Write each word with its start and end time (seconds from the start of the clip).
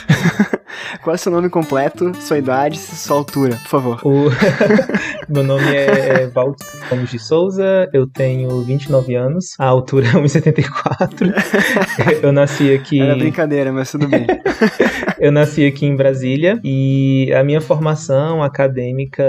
Qual 1.05 1.13
é 1.13 1.17
o 1.17 1.19
seu 1.19 1.31
nome 1.31 1.51
completo, 1.51 2.11
sua 2.23 2.39
idade, 2.39 2.79
sua 2.79 3.19
altura, 3.19 3.57
por 3.57 3.69
favor? 3.69 4.01
O... 4.03 4.31
Meu 5.29 5.45
nome 5.45 5.63
é, 5.67 6.23
é 6.23 6.27
Valdo 6.27 6.57
Gomes 6.89 7.11
de 7.11 7.19
Souza, 7.19 7.87
eu 7.93 8.07
tenho 8.07 8.63
29 8.63 9.15
anos, 9.15 9.55
a 9.59 9.67
altura 9.67 10.07
é 10.07 10.13
1,74. 10.13 11.31
eu 12.23 12.33
nasci 12.33 12.73
aqui. 12.73 12.99
Era 12.99 13.15
brincadeira, 13.15 13.71
mas 13.71 13.93
tudo 13.93 14.09
bem. 14.09 14.27
eu 15.21 15.31
nasci 15.31 15.67
aqui 15.67 15.85
em 15.85 15.95
Brasília 15.95 16.59
e 16.65 17.31
a 17.35 17.45
minha 17.45 17.61
formação 17.61 18.43
acadêmica 18.43 19.23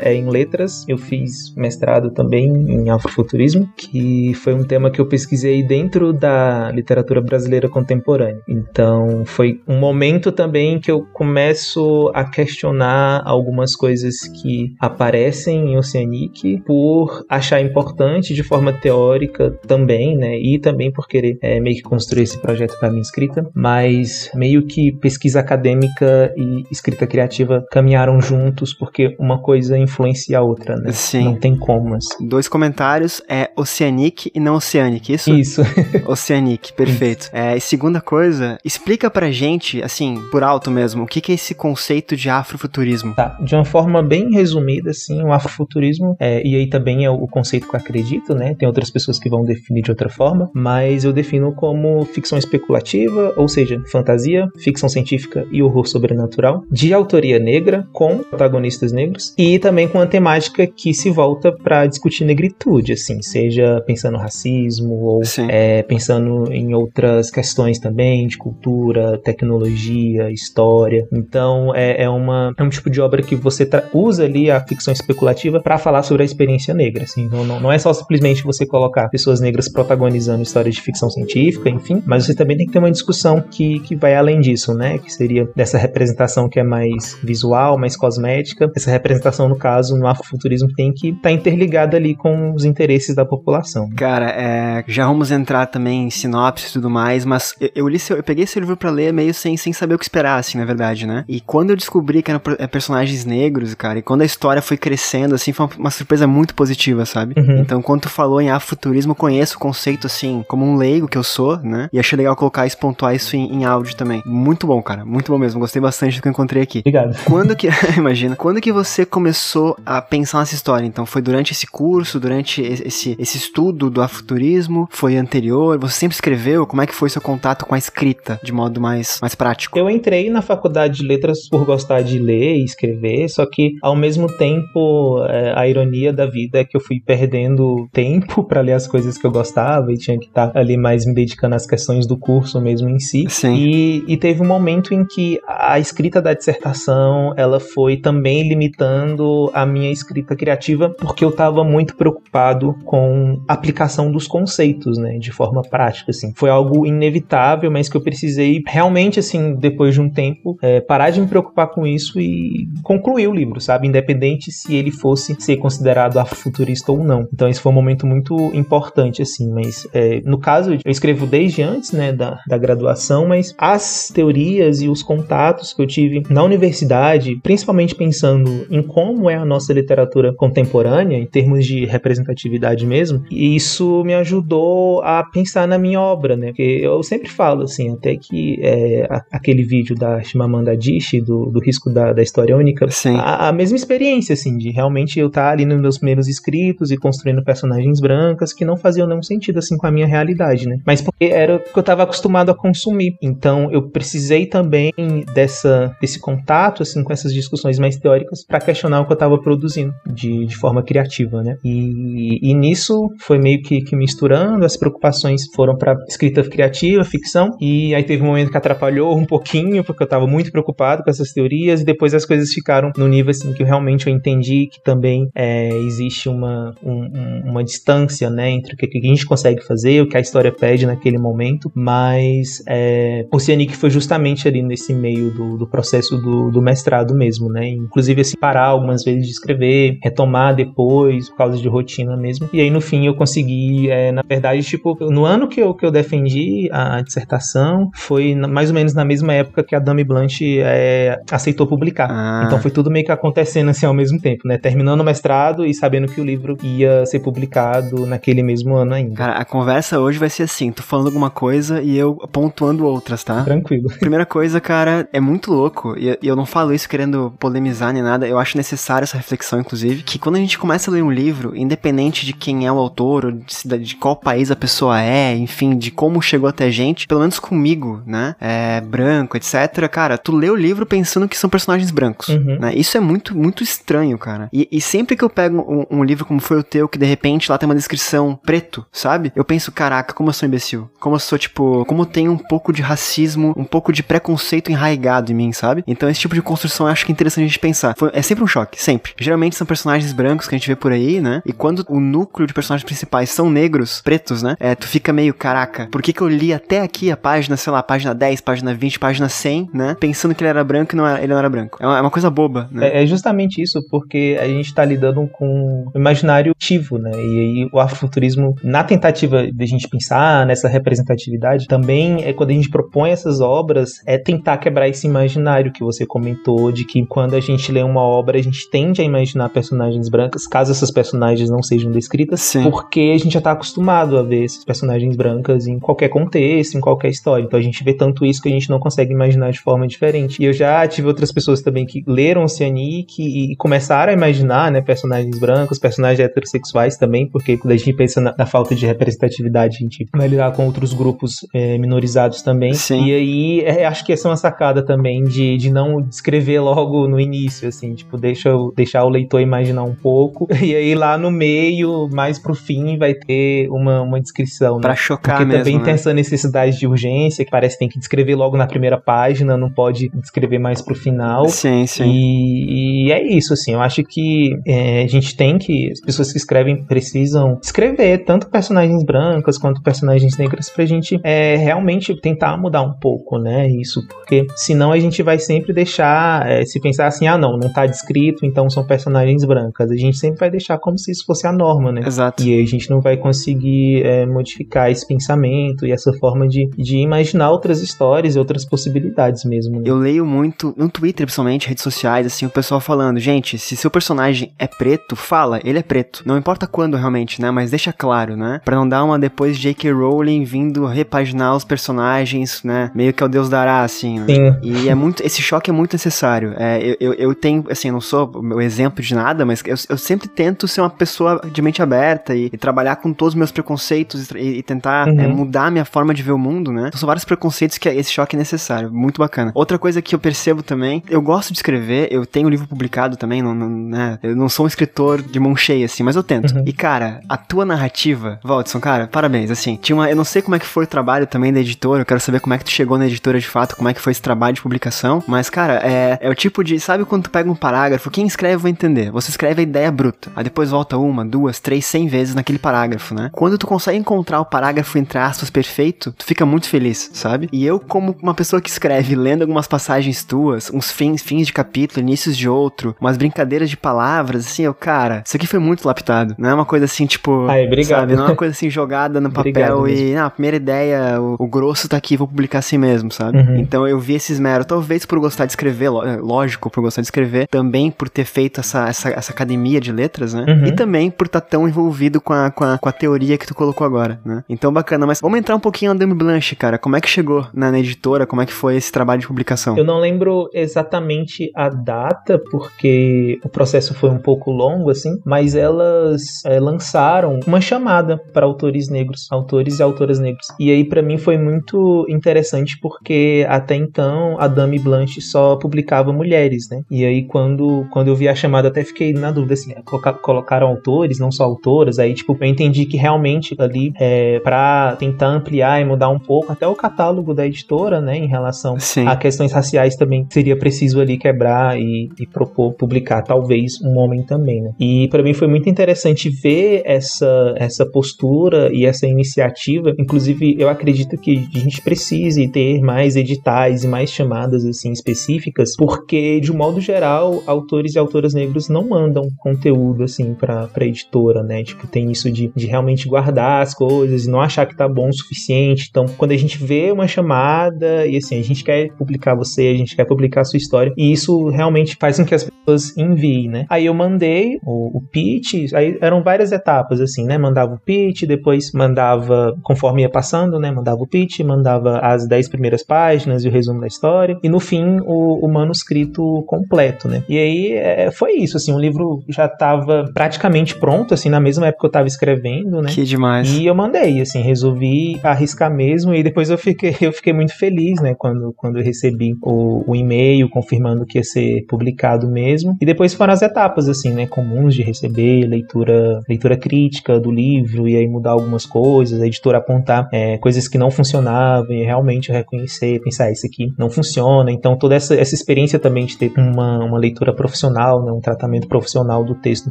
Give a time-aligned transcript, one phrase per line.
[0.00, 0.86] é em letras.
[0.88, 6.70] Eu fiz mestrado também em afrofuturismo, que foi um tema que eu pesquisei dentro da
[6.72, 8.40] literatura brasileira contemporânea.
[8.48, 15.76] Então foi um momento também que eu começo a questionar algumas coisas que aparecem em
[15.76, 20.38] Oceanic por achar importante de forma teórica também, né?
[20.38, 24.66] E também por querer é, meio que construir esse projeto para minha escrita, mas meio
[24.66, 30.92] que pesquisa acadêmica e escrita criativa caminharam juntos porque uma coisa influencia a outra, né?
[30.92, 31.24] Sim.
[31.24, 31.94] Não tem como.
[31.94, 32.26] Assim.
[32.26, 35.32] Dois comentários é Oceanic e não Oceanic, isso?
[35.32, 35.62] Isso.
[36.06, 37.28] Oceanic, perfeito.
[37.32, 41.34] É, e segunda coisa, explica pra gente, assim, por alto mesmo, o que, que é
[41.34, 43.14] esse conceito de afrofuturismo?
[43.14, 47.26] Tá, de uma forma bem resumida, assim, o afrofuturismo, é, e aí também é o
[47.26, 48.54] conceito que eu acredito, né?
[48.54, 53.32] Tem outras pessoas que vão definir de outra forma, mas eu defino como ficção especulativa,
[53.36, 59.58] ou seja, fantasia, ficção científica e horror sobrenatural, de autoria negra, com protagonistas negros, e
[59.58, 65.22] também com a temática que se volta para discutir negritude, assim, seja pensando racismo ou
[65.48, 71.06] é, pensando em outras questões também, de cultura, tecnologia, história.
[71.12, 74.92] Então é, é, uma, é um tipo de obra que você usa ali a ficção
[74.92, 75.21] especulativa
[75.62, 77.04] para falar sobre a experiência negra.
[77.04, 77.24] Assim.
[77.24, 81.68] Então, não, não é só simplesmente você colocar pessoas negras protagonizando histórias de ficção científica,
[81.68, 84.98] enfim, mas você também tem que ter uma discussão que, que vai além disso, né?
[84.98, 88.70] Que seria dessa representação que é mais visual, mais cosmética.
[88.74, 93.14] Essa representação, no caso, no afrofuturismo, tem que estar tá interligada ali com os interesses
[93.14, 93.88] da população.
[93.96, 97.98] Cara, é, já vamos entrar também em sinopse e tudo mais, mas eu, eu, li,
[98.10, 100.64] eu peguei esse livro para ler meio sem, sem saber o que esperar, assim, na
[100.64, 101.24] verdade, né?
[101.28, 104.76] E quando eu descobri que eram é, personagens negros, cara, e quando a história foi
[104.76, 105.01] crescendo,
[105.34, 107.34] assim, foi uma, surpresa muito positiva, sabe?
[107.38, 107.60] Uhum.
[107.60, 111.18] Então, quando tu falou em afrofuturismo, eu conheço o conceito, assim, como um leigo que
[111.18, 111.88] eu sou, né?
[111.92, 114.22] E achei legal colocar e pontuar isso em, em áudio também.
[114.24, 115.60] Muito bom, cara, muito bom mesmo.
[115.60, 116.78] Gostei bastante do que eu encontrei aqui.
[116.80, 117.16] Obrigado.
[117.24, 120.86] Quando que, imagina, quando que você começou a pensar nessa história?
[120.86, 124.88] Então, foi durante esse curso, durante esse, esse estudo do afrofuturismo?
[124.90, 125.78] Foi anterior?
[125.78, 126.66] Você sempre escreveu?
[126.66, 129.78] Como é que foi seu contato com a escrita, de modo mais, mais prático?
[129.78, 133.96] Eu entrei na faculdade de letras por gostar de ler e escrever, só que ao
[133.96, 138.60] mesmo tempo como é, a ironia da vida é que eu fui perdendo tempo para
[138.60, 141.54] ler as coisas que eu gostava e tinha que estar tá ali mais me dedicando
[141.54, 143.24] às questões do curso mesmo em si.
[143.28, 143.54] Sim.
[143.54, 149.50] E, e teve um momento em que a escrita da dissertação ela foi também limitando
[149.54, 155.18] a minha escrita criativa porque eu estava muito preocupado com a aplicação dos conceitos, né,
[155.18, 156.32] de forma prática, assim.
[156.34, 161.10] Foi algo inevitável, mas que eu precisei realmente, assim, depois de um tempo, é, parar
[161.10, 163.86] de me preocupar com isso e concluir o livro, sabe?
[163.86, 167.28] Independente se ele fosse ser considerado afrofuturista ou não.
[167.32, 171.62] Então esse foi um momento muito importante, assim, mas é, no caso, eu escrevo desde
[171.62, 176.42] antes, né, da, da graduação, mas as teorias e os contatos que eu tive na
[176.42, 183.24] universidade, principalmente pensando em como é a nossa literatura contemporânea, em termos de representatividade mesmo,
[183.30, 186.48] isso me ajudou a pensar na minha obra, né?
[186.48, 191.60] Porque eu sempre falo, assim, até que é, aquele vídeo da Shimamanda Adichie, do, do
[191.60, 192.86] risco da, da história única,
[193.16, 196.96] a, a, mesma experiência, assim, de realmente eu estar ali nos meus primeiros escritos e
[196.96, 200.78] construindo personagens brancas que não faziam nenhum sentido, assim, com a minha realidade, né?
[200.86, 203.16] Mas porque era o que eu estava acostumado a consumir.
[203.22, 204.92] Então eu precisei também
[205.34, 209.38] dessa, desse contato, assim, com essas discussões mais teóricas para questionar o que eu estava
[209.38, 211.56] produzindo de, de forma criativa, né?
[211.64, 217.50] E, e nisso foi meio que, que misturando, as preocupações foram para escrita criativa, ficção,
[217.60, 221.10] e aí teve um momento que atrapalhou um pouquinho, porque eu estava muito preocupado com
[221.10, 224.82] essas teorias, e depois as coisas ficaram no nível assim que realmente eu entendi que
[224.82, 230.02] também é, existe uma, um, uma distância né, entre o que, a gente consegue fazer,
[230.02, 235.30] o que a história pede naquele momento, mas é, Oceanic foi justamente ali nesse meio
[235.30, 237.68] do, do processo do, do, mestrado mesmo, né?
[237.68, 242.48] Inclusive assim, parar algumas vezes de escrever, retomar depois, por causa de rotina mesmo.
[242.52, 245.84] E aí no fim eu consegui, é, na verdade, tipo, no ano que eu, que
[245.84, 250.60] eu defendi a dissertação, foi mais ou menos na mesma época que a Dame Blanche
[250.60, 252.08] é, aceitou publicar.
[252.10, 252.44] Ah.
[252.46, 254.51] Então foi tudo meio que acontecendo assim ao mesmo tempo, né?
[254.58, 259.14] Terminando o mestrado e sabendo que o livro ia ser publicado naquele mesmo ano ainda.
[259.14, 263.24] Cara, a conversa hoje vai ser assim, tu falando alguma coisa e eu pontuando outras,
[263.24, 263.42] tá?
[263.44, 263.88] Tranquilo.
[264.00, 268.26] Primeira coisa, cara, é muito louco, e eu não falo isso querendo polemizar nem nada,
[268.26, 271.56] eu acho necessária essa reflexão, inclusive, que quando a gente começa a ler um livro,
[271.56, 275.76] independente de quem é o autor, ou de, de qual país a pessoa é, enfim,
[275.76, 278.34] de como chegou até a gente, pelo menos comigo, né?
[278.40, 279.88] É, branco, etc.
[279.90, 282.58] Cara, tu lê o livro pensando que são personagens brancos, uhum.
[282.60, 282.74] né?
[282.74, 284.41] Isso é muito, muito estranho, cara.
[284.52, 285.58] E, e sempre que eu pego
[285.90, 288.84] um, um, livro como foi o teu, que de repente lá tem uma descrição preto,
[288.92, 289.32] sabe?
[289.34, 290.90] Eu penso, caraca, como eu sou imbecil.
[291.00, 295.32] Como eu sou, tipo, como tem um pouco de racismo, um pouco de preconceito enraigado
[295.32, 295.84] em mim, sabe?
[295.86, 297.94] Então esse tipo de construção eu acho que é interessante a gente pensar.
[297.96, 299.12] Foi, é sempre um choque, sempre.
[299.18, 301.42] Geralmente são personagens brancos que a gente vê por aí, né?
[301.44, 304.56] E quando o núcleo de personagens principais são negros, pretos, né?
[304.58, 307.72] É, tu fica meio, caraca, por que que eu li até aqui a página, sei
[307.72, 309.96] lá, página 10, página 20, página 100, né?
[309.98, 311.78] Pensando que ele era branco e não era, ele não era branco.
[311.80, 312.88] É uma, é uma coisa boba, né?
[312.88, 317.12] É, é, justamente isso, porque a gente tá lidando com o imaginário ativo, né?
[317.14, 322.50] E aí o afrofuturismo, na tentativa de a gente pensar nessa representatividade, também é quando
[322.50, 327.04] a gente propõe essas obras, é tentar quebrar esse imaginário que você comentou, de que
[327.06, 330.90] quando a gente lê uma obra, a gente tende a imaginar personagens brancas, caso essas
[330.90, 332.70] personagens não sejam descritas, Sim.
[332.70, 336.80] porque a gente já tá acostumado a ver esses personagens brancas em qualquer contexto, em
[336.80, 337.44] qualquer história.
[337.44, 340.42] Então a gente vê tanto isso que a gente não consegue imaginar de forma diferente.
[340.42, 344.80] E eu já tive outras pessoas também que leram Oceanic e começaram a imaginar, né,
[344.80, 349.76] personagens brancos, personagens heterossexuais também, porque quando a gente pensa na, na falta de representatividade,
[349.76, 352.74] a gente vai lidar com outros grupos é, minorizados também.
[352.74, 353.04] Sim.
[353.04, 357.08] E aí é, acho que essa é uma sacada também de, de não descrever logo
[357.08, 361.30] no início, assim, tipo, deixa, deixar o leitor imaginar um pouco, e aí lá no
[361.30, 364.80] meio, mais pro fim, vai ter uma, uma descrição.
[364.80, 364.96] Pra né?
[364.96, 365.84] chocar Porque mesmo, também né?
[365.84, 369.56] tem essa necessidade de urgência, que parece que tem que descrever logo na primeira página,
[369.56, 371.48] não pode descrever mais pro final.
[371.48, 372.04] Sim, sim.
[372.04, 376.32] E, e é isso, assim, eu acho que é, a gente tem que, as pessoas
[376.32, 382.56] que escrevem precisam escrever tanto personagens brancas quanto personagens negras pra gente é, realmente tentar
[382.56, 387.06] mudar um pouco, né, isso, porque senão a gente vai sempre deixar, é, se pensar
[387.06, 390.78] assim, ah não, não tá descrito, então são personagens brancas, a gente sempre vai deixar
[390.78, 392.02] como se isso fosse a norma, né.
[392.06, 392.42] Exato.
[392.42, 396.68] E aí a gente não vai conseguir é, modificar esse pensamento e essa forma de,
[396.76, 399.80] de imaginar outras histórias e outras possibilidades mesmo.
[399.80, 399.84] Né?
[399.86, 403.90] Eu leio muito, no Twitter principalmente, redes sociais, assim, o pessoal falando, gente, se seu
[403.92, 406.22] personagem é preto, fala, ele é preto.
[406.24, 409.92] Não importa quando realmente, né, mas deixa claro, né, pra não dar uma depois J.K.
[409.92, 414.20] Rowling vindo repaginar os personagens, né, meio que ao Deus dará, assim.
[414.20, 414.26] Né?
[414.26, 414.58] Sim.
[414.62, 416.54] E é muito, esse choque é muito necessário.
[416.56, 419.98] É, eu, eu, eu tenho, assim, não sou o exemplo de nada, mas eu, eu
[419.98, 423.52] sempre tento ser uma pessoa de mente aberta e, e trabalhar com todos os meus
[423.52, 425.20] preconceitos e, e tentar uhum.
[425.20, 426.88] é, mudar a minha forma de ver o mundo, né?
[426.88, 428.90] Então, são vários preconceitos que esse choque é necessário.
[428.92, 429.52] Muito bacana.
[429.54, 433.16] Outra coisa que eu percebo também, eu gosto de escrever, eu tenho um livro publicado
[433.16, 434.18] também, não, não, né?
[434.22, 436.54] Eu não sou um escritor de mão cheia, assim, mas eu tento.
[436.54, 436.64] Uhum.
[436.66, 439.76] E, cara, a tua narrativa, Valdson, cara, parabéns, assim.
[439.76, 440.10] Tinha uma.
[440.10, 442.40] Eu não sei como é que foi o trabalho também da editora, eu quero saber
[442.40, 444.54] como é que tu chegou na editora de fato, como é que foi esse trabalho
[444.54, 445.22] de publicação.
[445.26, 446.78] Mas, cara, é, é o tipo de.
[446.80, 448.10] Sabe quando tu pega um parágrafo?
[448.10, 449.10] Quem escreve vai entender.
[449.10, 450.30] Você escreve a ideia bruta.
[450.34, 453.30] Aí depois volta uma, duas, três, cem vezes naquele parágrafo, né?
[453.32, 457.48] Quando tu consegue encontrar o parágrafo, entre aspas, perfeito, tu fica muito feliz, sabe?
[457.52, 461.52] E eu, como uma pessoa que escreve, lendo algumas passagens tuas, uns fins, fins de
[461.52, 465.86] capítulo, inícios de outro, umas brincadeiras de palavras, assim, eu, cara, isso aqui foi muito
[465.86, 466.34] lapidado.
[466.38, 467.46] Não é uma coisa assim, tipo.
[467.48, 468.00] Ai, obrigado.
[468.00, 468.14] Sabe?
[468.14, 471.46] Não é uma coisa assim jogada no papel e, ah, a primeira ideia, o, o,
[471.46, 473.38] grosso tá aqui, vou publicar assim mesmo, sabe?
[473.38, 473.56] Uhum.
[473.56, 477.06] Então eu vi esse esmero, talvez por gostar de escrever, é, lógico, por gostar de
[477.06, 480.44] escrever, também por ter feito essa, essa, essa academia de letras, né?
[480.46, 480.66] Uhum.
[480.66, 483.46] E também por estar tá tão envolvido com a, com, a, com a teoria que
[483.46, 484.44] tu colocou agora, né?
[484.48, 486.78] Então bacana, mas vamos entrar um pouquinho na Dame Blanche, cara.
[486.78, 488.26] Como é que chegou na, na editora?
[488.26, 489.76] Como é que foi esse trabalho de publicação?
[489.76, 495.54] Eu não lembro exatamente a data, porque o processo foi um pouco longo, assim, mas
[495.54, 500.48] elas é, lançaram uma chamada para autores negros, autores e autoras negros.
[500.58, 506.12] E aí, para mim, foi muito interessante porque até então a Dame Blanche só publicava
[506.12, 506.82] mulheres, né?
[506.90, 509.72] E aí, quando, quando eu vi a chamada, até fiquei na dúvida, assim,
[510.20, 512.00] colocaram autores, não só autoras.
[512.00, 516.50] Aí, tipo, eu entendi que realmente ali, é, para tentar ampliar e mudar um pouco
[516.50, 519.06] até o catálogo da editora, né, em relação Sim.
[519.06, 523.51] a questões raciais também, seria preciso ali quebrar e, e propor publicar, talvez,
[523.84, 524.70] um homem também, né?
[524.78, 529.92] E para mim foi muito interessante ver essa, essa postura e essa iniciativa.
[529.98, 535.76] Inclusive, eu acredito que a gente precise ter mais editais e mais chamadas assim específicas,
[535.76, 541.42] porque de um modo geral, autores e autoras negros não mandam conteúdo assim para editora,
[541.42, 541.62] né?
[541.62, 545.08] Tipo, tem isso de, de realmente guardar as coisas e não achar que tá bom
[545.08, 545.88] o suficiente.
[545.90, 549.76] Então, quando a gente vê uma chamada e assim, a gente quer publicar você, a
[549.76, 553.41] gente quer publicar a sua história, e isso realmente faz com que as pessoas enviem,
[553.48, 553.66] né?
[553.68, 557.38] Aí eu mandei o, o pitch, aí eram várias etapas assim, né?
[557.38, 560.70] Mandava o pitch, depois mandava conforme ia passando, né?
[560.70, 564.60] Mandava o pitch, mandava as 10 primeiras páginas e o resumo da história, e no
[564.60, 567.22] fim o, o manuscrito completo, né?
[567.28, 571.66] E aí é, foi isso, assim, o livro já estava praticamente pronto, assim, na mesma
[571.66, 572.88] época que eu estava escrevendo, né?
[572.88, 573.52] Que demais.
[573.52, 578.00] E eu mandei, assim, resolvi arriscar mesmo, e depois eu fiquei, eu fiquei muito feliz,
[578.00, 578.14] né?
[578.16, 582.76] Quando, quando eu recebi o, o e-mail confirmando que ia ser publicado mesmo.
[582.80, 584.26] E depois foram as etapas, assim, né?
[584.26, 589.58] Comuns de receber, leitura, leitura crítica do livro, e aí mudar algumas coisas, a editora
[589.58, 594.50] apontar é, coisas que não funcionavam, e realmente reconhecer, pensar, ah, isso aqui não funciona.
[594.50, 598.10] Então, toda essa, essa experiência também de ter uma, uma leitura profissional, né?
[598.10, 599.70] Um tratamento profissional do texto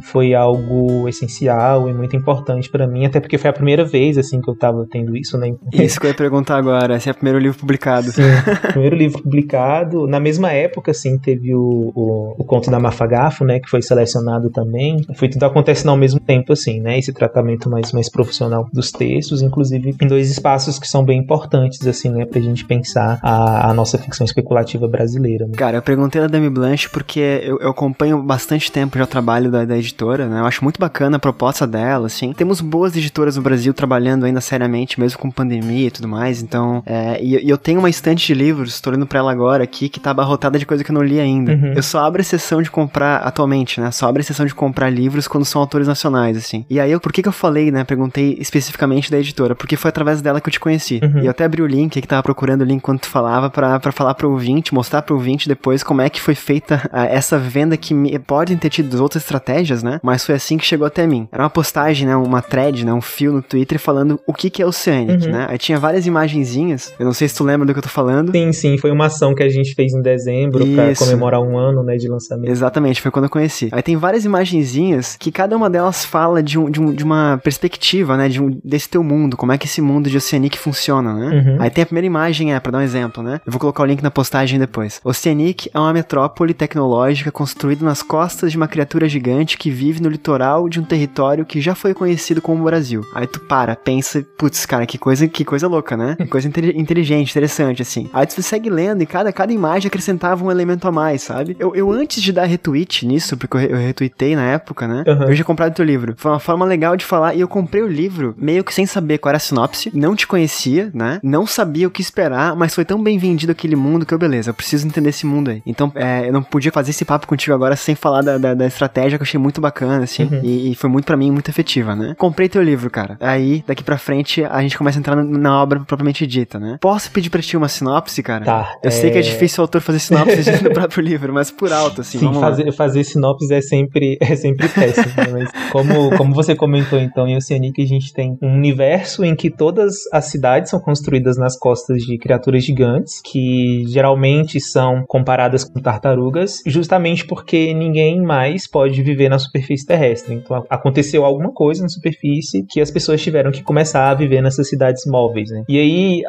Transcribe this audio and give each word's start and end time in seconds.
foi 0.00 0.32
algo 0.32 1.06
essencial 1.06 1.90
e 1.90 1.92
muito 1.92 2.16
importante 2.16 2.70
para 2.70 2.86
mim, 2.86 3.04
até 3.04 3.20
porque 3.20 3.36
foi 3.36 3.50
a 3.50 3.52
primeira 3.52 3.84
vez, 3.84 4.16
assim, 4.16 4.40
que 4.40 4.48
eu 4.48 4.56
tava 4.56 4.86
tendo 4.90 5.14
isso, 5.14 5.36
né? 5.36 5.52
Isso 5.74 6.00
que 6.00 6.06
eu 6.06 6.10
ia 6.10 6.16
perguntar 6.16 6.56
agora, 6.56 6.98
se 6.98 7.10
é 7.10 7.12
o 7.12 7.14
primeiro 7.14 7.38
livro 7.38 7.58
publicado. 7.58 8.12
Sim, 8.12 8.22
primeiro 8.72 8.96
livro 8.96 9.22
publicado. 9.22 10.06
Na 10.06 10.18
mesma 10.18 10.50
época, 10.52 10.92
assim, 10.92 11.18
teve 11.18 11.54
o, 11.54 11.92
o, 11.94 12.34
o 12.38 12.44
Conto 12.46 12.70
da 12.70 12.80
Né? 13.44 13.60
Que 13.60 13.68
foi 13.68 13.82
selecionado 13.82 14.50
também. 14.50 15.04
Foi 15.14 15.28
tudo 15.28 15.44
acontecendo 15.44 15.90
ao 15.90 15.96
mesmo 15.96 16.20
tempo, 16.20 16.52
assim, 16.52 16.80
né? 16.80 16.98
Esse 16.98 17.12
tratamento 17.12 17.68
mais, 17.68 17.92
mais 17.92 18.08
profissional 18.08 18.68
dos 18.72 18.90
textos, 18.90 19.42
inclusive 19.42 19.94
em 20.00 20.06
dois 20.06 20.30
espaços 20.30 20.78
que 20.78 20.86
são 20.86 21.04
bem 21.04 21.18
importantes, 21.18 21.86
assim, 21.86 22.08
né? 22.10 22.24
Pra 22.24 22.40
gente 22.40 22.64
pensar 22.64 23.18
a, 23.22 23.70
a 23.70 23.74
nossa 23.74 23.98
ficção 23.98 24.24
especulativa 24.24 24.86
brasileira. 24.88 25.46
Né? 25.46 25.52
Cara, 25.56 25.78
eu 25.78 25.82
perguntei 25.82 26.20
da 26.20 26.26
Demi 26.26 26.50
Blanche 26.50 26.88
porque 26.88 27.40
eu, 27.42 27.58
eu 27.60 27.70
acompanho 27.70 28.22
bastante 28.22 28.70
tempo 28.70 28.96
já 28.98 29.04
o 29.04 29.06
trabalho 29.06 29.50
da, 29.50 29.64
da 29.64 29.76
editora, 29.76 30.28
né? 30.28 30.40
Eu 30.40 30.46
acho 30.46 30.62
muito 30.62 30.78
bacana 30.78 31.16
a 31.16 31.20
proposta 31.20 31.66
dela, 31.66 32.06
assim. 32.06 32.32
Temos 32.32 32.60
boas 32.60 32.96
editoras 32.96 33.36
no 33.36 33.42
Brasil 33.42 33.72
trabalhando 33.74 34.24
ainda 34.24 34.40
seriamente, 34.40 35.00
mesmo 35.00 35.18
com 35.18 35.30
pandemia 35.30 35.88
e 35.88 35.90
tudo 35.90 36.08
mais, 36.08 36.42
então... 36.42 36.82
É, 36.86 37.22
e, 37.22 37.44
e, 37.44 37.50
eu 37.50 37.58
tenho 37.58 37.78
uma 37.78 37.90
estante 37.90 38.26
de 38.26 38.34
livros, 38.34 38.80
tô 38.80 38.90
olhando 38.90 39.06
pra 39.06 39.18
ela 39.18 39.32
agora 39.32 39.64
aqui, 39.64 39.88
que 39.88 40.00
tá 40.00 40.10
abarrotada 40.10 40.58
de 40.58 40.66
coisa 40.66 40.82
que 40.82 40.90
eu 40.90 40.94
não 40.94 41.02
li 41.02 41.20
ainda. 41.20 41.52
Uhum. 41.52 41.72
Eu 41.74 41.82
só 41.82 42.04
abro 42.04 42.20
a 42.20 42.24
sessão 42.24 42.62
de 42.62 42.70
comprar, 42.70 43.18
atualmente, 43.32 43.80
né? 43.80 43.90
Só 43.90 44.08
abro 44.08 44.20
a 44.20 44.24
sessão 44.24 44.46
de 44.46 44.54
comprar 44.54 44.90
livros 44.90 45.26
quando 45.26 45.44
são 45.44 45.60
autores 45.60 45.88
nacionais, 45.88 46.36
assim. 46.36 46.64
E 46.68 46.78
aí, 46.78 46.90
eu, 46.90 47.00
por 47.00 47.12
que 47.12 47.22
que 47.22 47.28
eu 47.28 47.32
falei, 47.32 47.70
né? 47.70 47.84
Perguntei 47.84 48.36
especificamente 48.38 49.10
da 49.10 49.18
editora, 49.18 49.54
porque 49.54 49.76
foi 49.76 49.88
através 49.88 50.20
dela 50.20 50.40
que 50.40 50.48
eu 50.48 50.52
te 50.52 50.60
conheci. 50.60 51.00
Uhum. 51.02 51.22
E 51.22 51.26
eu 51.26 51.30
até 51.30 51.44
abri 51.44 51.62
o 51.62 51.66
link, 51.66 52.00
que 52.00 52.06
tava 52.06 52.22
procurando 52.22 52.62
o 52.62 52.64
link 52.64 52.80
quando 52.80 53.00
tu 53.00 53.08
falava, 53.08 53.50
pra, 53.50 53.80
pra 53.80 53.92
falar 53.92 54.14
pro 54.14 54.30
ouvinte, 54.30 54.74
mostrar 54.74 55.02
pro 55.02 55.14
ouvinte 55.14 55.48
depois 55.48 55.82
como 55.82 56.00
é 56.00 56.08
que 56.08 56.20
foi 56.20 56.34
feita 56.34 56.88
a, 56.92 57.06
essa 57.06 57.38
venda 57.38 57.76
que 57.76 57.94
me, 57.94 58.18
podem 58.18 58.56
ter 58.56 58.70
tido 58.70 59.00
outras 59.02 59.22
estratégias, 59.22 59.82
né? 59.82 60.00
Mas 60.02 60.24
foi 60.24 60.34
assim 60.34 60.56
que 60.56 60.64
chegou 60.64 60.86
até 60.86 61.06
mim. 61.06 61.28
Era 61.32 61.42
uma 61.42 61.50
postagem, 61.50 62.06
né? 62.06 62.16
Uma 62.16 62.42
thread, 62.42 62.84
né? 62.84 62.92
Um 62.92 63.00
fio 63.00 63.32
no 63.32 63.42
Twitter 63.42 63.78
falando 63.78 64.20
o 64.26 64.32
que 64.32 64.50
que 64.50 64.62
é 64.62 64.66
Oceanic, 64.66 65.26
uhum. 65.26 65.32
né? 65.32 65.46
Aí 65.48 65.58
tinha 65.58 65.78
várias 65.78 66.06
imagenzinhas, 66.06 66.94
eu 66.98 67.04
não 67.04 67.12
sei 67.12 67.28
se 67.28 67.36
tu 67.36 67.44
lembra 67.44 67.66
do 67.66 67.72
que 67.72 67.78
eu 67.78 67.82
tô 67.82 67.88
falando. 67.88 68.32
Sim, 68.32 68.52
sim, 68.52 68.78
foi 68.78 68.90
uma 68.90 69.06
ação 69.06 69.34
que 69.34 69.42
a 69.42 69.48
gente 69.48 69.74
fez 69.74 69.92
em 69.92 70.02
dezembro 70.02 70.64
pra 70.74 70.94
comemorar 70.94 71.40
um 71.40 71.58
ano, 71.58 71.82
né, 71.82 71.96
de 71.96 72.08
lançamento. 72.08 72.50
Exatamente, 72.50 73.00
foi 73.00 73.10
quando 73.10 73.21
eu 73.24 73.30
conheci. 73.30 73.68
Aí 73.72 73.82
tem 73.82 73.96
várias 73.96 74.24
imagenzinhas 74.24 75.16
que 75.18 75.30
cada 75.30 75.56
uma 75.56 75.68
delas 75.68 76.04
fala 76.04 76.42
de, 76.42 76.58
um, 76.58 76.70
de, 76.70 76.80
um, 76.80 76.92
de 76.92 77.04
uma 77.04 77.40
perspectiva, 77.42 78.16
né, 78.16 78.28
de 78.28 78.40
um, 78.40 78.58
desse 78.64 78.88
teu 78.88 79.02
mundo, 79.02 79.36
como 79.36 79.52
é 79.52 79.58
que 79.58 79.66
esse 79.66 79.80
mundo 79.80 80.10
de 80.10 80.16
Oceanic 80.16 80.58
funciona, 80.58 81.14
né? 81.14 81.26
Uhum. 81.28 81.56
Aí 81.60 81.70
tem 81.70 81.82
a 81.82 81.86
primeira 81.86 82.06
imagem, 82.06 82.54
é, 82.54 82.60
pra 82.60 82.72
dar 82.72 82.78
um 82.78 82.82
exemplo, 82.82 83.22
né? 83.22 83.40
Eu 83.44 83.52
vou 83.52 83.60
colocar 83.60 83.82
o 83.82 83.86
link 83.86 84.02
na 84.02 84.10
postagem 84.10 84.58
depois. 84.58 85.00
Oceanic 85.04 85.70
é 85.72 85.78
uma 85.78 85.92
metrópole 85.92 86.54
tecnológica 86.54 87.30
construída 87.30 87.84
nas 87.84 88.02
costas 88.02 88.50
de 88.50 88.56
uma 88.56 88.68
criatura 88.68 89.08
gigante 89.08 89.56
que 89.56 89.70
vive 89.70 90.02
no 90.02 90.08
litoral 90.08 90.68
de 90.68 90.80
um 90.80 90.84
território 90.84 91.44
que 91.44 91.60
já 91.60 91.74
foi 91.74 91.94
conhecido 91.94 92.40
como 92.40 92.64
Brasil. 92.64 93.02
Aí 93.14 93.26
tu 93.26 93.40
para, 93.40 93.76
pensa, 93.76 94.24
putz, 94.36 94.64
cara, 94.66 94.86
que 94.86 94.98
coisa, 94.98 95.28
que 95.28 95.44
coisa 95.44 95.68
louca, 95.68 95.96
né? 95.96 96.16
Que 96.16 96.26
coisa 96.28 96.48
inteligente, 96.48 97.30
interessante, 97.30 97.82
assim. 97.82 98.08
Aí 98.12 98.26
tu 98.26 98.42
segue 98.42 98.70
lendo 98.70 99.02
e 99.02 99.06
cada, 99.06 99.32
cada 99.32 99.52
imagem 99.52 99.88
acrescentava 99.88 100.44
um 100.44 100.50
elemento 100.50 100.86
a 100.88 100.92
mais, 100.92 101.22
sabe? 101.22 101.56
Eu, 101.58 101.74
eu 101.74 101.90
antes 101.90 102.22
de 102.22 102.32
dar 102.32 102.44
retweet 102.44 103.06
nisso, 103.12 103.36
porque 103.36 103.56
eu, 103.56 103.76
retuitei 103.76 104.34
na 104.34 104.44
época, 104.44 104.86
né? 104.88 105.04
Uhum. 105.06 105.24
Eu 105.24 105.34
já 105.34 105.44
comprado 105.44 105.74
teu 105.74 105.84
livro. 105.84 106.14
Foi 106.16 106.30
uma 106.30 106.40
forma 106.40 106.64
legal 106.64 106.96
de 106.96 107.04
falar 107.04 107.34
e 107.34 107.40
eu 107.40 107.48
comprei 107.48 107.82
o 107.82 107.86
livro 107.86 108.34
meio 108.38 108.64
que 108.64 108.72
sem 108.72 108.86
saber 108.86 109.18
qual 109.18 109.30
era 109.30 109.36
a 109.36 109.40
sinopse, 109.40 109.90
não 109.94 110.14
te 110.16 110.26
conhecia, 110.26 110.90
né? 110.94 111.20
Não 111.22 111.46
sabia 111.46 111.86
o 111.86 111.90
que 111.90 112.00
esperar, 112.00 112.56
mas 112.56 112.74
foi 112.74 112.84
tão 112.84 113.02
bem 113.02 113.18
vendido 113.18 113.52
aquele 113.52 113.76
mundo 113.76 114.06
que 114.06 114.14
eu, 114.14 114.18
beleza, 114.18 114.50
eu 114.50 114.54
preciso 114.54 114.86
entender 114.86 115.10
esse 115.10 115.26
mundo 115.26 115.50
aí. 115.50 115.62
Então, 115.66 115.92
é, 115.94 116.28
eu 116.28 116.32
não 116.32 116.42
podia 116.42 116.72
fazer 116.72 116.90
esse 116.90 117.04
papo 117.04 117.26
contigo 117.26 117.54
agora 117.54 117.76
sem 117.76 117.94
falar 117.94 118.22
da, 118.22 118.38
da, 118.38 118.54
da 118.54 118.66
estratégia 118.66 119.18
que 119.18 119.22
eu 119.22 119.26
achei 119.26 119.40
muito 119.40 119.60
bacana, 119.60 120.04
assim, 120.04 120.24
uhum. 120.24 120.40
e, 120.42 120.72
e, 120.72 120.74
foi 120.74 120.88
muito 120.88 121.04
para 121.04 121.16
mim 121.16 121.30
muito 121.30 121.48
efetiva, 121.48 121.94
né? 121.94 122.14
Comprei 122.18 122.48
teu 122.48 122.62
livro, 122.62 122.90
cara. 122.90 123.16
Aí, 123.20 123.62
daqui 123.66 123.82
pra 123.82 123.98
frente, 123.98 124.44
a 124.44 124.60
gente 124.62 124.76
começa 124.76 124.98
a 124.98 125.00
entrar 125.00 125.16
na 125.16 125.62
obra 125.62 125.80
propriamente 125.80 126.26
dita, 126.26 126.58
né? 126.58 126.78
Posso 126.80 127.10
pedir 127.10 127.30
pra 127.30 127.42
ti 127.42 127.56
uma 127.56 127.68
sinopse, 127.68 128.22
cara? 128.22 128.44
Tá. 128.44 128.74
Eu 128.82 128.88
é... 128.88 128.90
sei 128.90 129.10
que 129.10 129.18
é 129.18 129.22
difícil 129.22 129.60
o 129.60 129.64
autor 129.64 129.80
fazer 129.80 129.98
sinopse 129.98 130.42
do 130.62 130.70
próprio 130.70 131.02
livro, 131.02 131.32
mas 131.32 131.50
por 131.50 131.72
alto, 131.72 132.00
assim. 132.00 132.18
Sim, 132.18 132.32
fazer, 132.34 132.72
fazer 132.72 133.01
fazer 133.02 133.04
sinopses 133.04 133.50
é 133.50 133.60
sempre, 133.60 134.16
é 134.20 134.36
sempre 134.36 134.68
péssimo. 134.68 135.06
Né? 135.16 135.26
Mas 135.32 135.70
como, 135.70 136.16
como 136.16 136.34
você 136.34 136.54
comentou, 136.54 136.98
então, 136.98 137.26
em 137.26 137.36
Oceanic 137.36 137.82
a 137.82 137.86
gente 137.86 138.12
tem 138.12 138.38
um 138.40 138.54
universo 138.54 139.24
em 139.24 139.34
que 139.34 139.50
todas 139.50 139.94
as 140.12 140.26
cidades 140.26 140.70
são 140.70 140.80
construídas 140.80 141.36
nas 141.36 141.58
costas 141.58 142.02
de 142.02 142.16
criaturas 142.18 142.64
gigantes, 142.64 143.20
que 143.22 143.84
geralmente 143.88 144.60
são 144.60 145.04
comparadas 145.06 145.64
com 145.64 145.80
tartarugas, 145.80 146.60
justamente 146.66 147.26
porque 147.26 147.74
ninguém 147.74 148.20
mais 148.20 148.68
pode 148.68 149.02
viver 149.02 149.28
na 149.28 149.38
superfície 149.38 149.86
terrestre. 149.86 150.34
Então 150.34 150.64
aconteceu 150.70 151.24
alguma 151.24 151.52
coisa 151.52 151.82
na 151.82 151.88
superfície 151.88 152.64
que 152.68 152.80
as 152.80 152.90
pessoas 152.90 153.20
tiveram 153.22 153.50
que 153.50 153.62
começar 153.62 154.10
a 154.10 154.14
viver 154.14 154.42
nessas 154.42 154.68
cidades 154.68 155.02
móveis, 155.06 155.50
né? 155.50 155.64
E 155.68 155.78
aí 155.78 156.22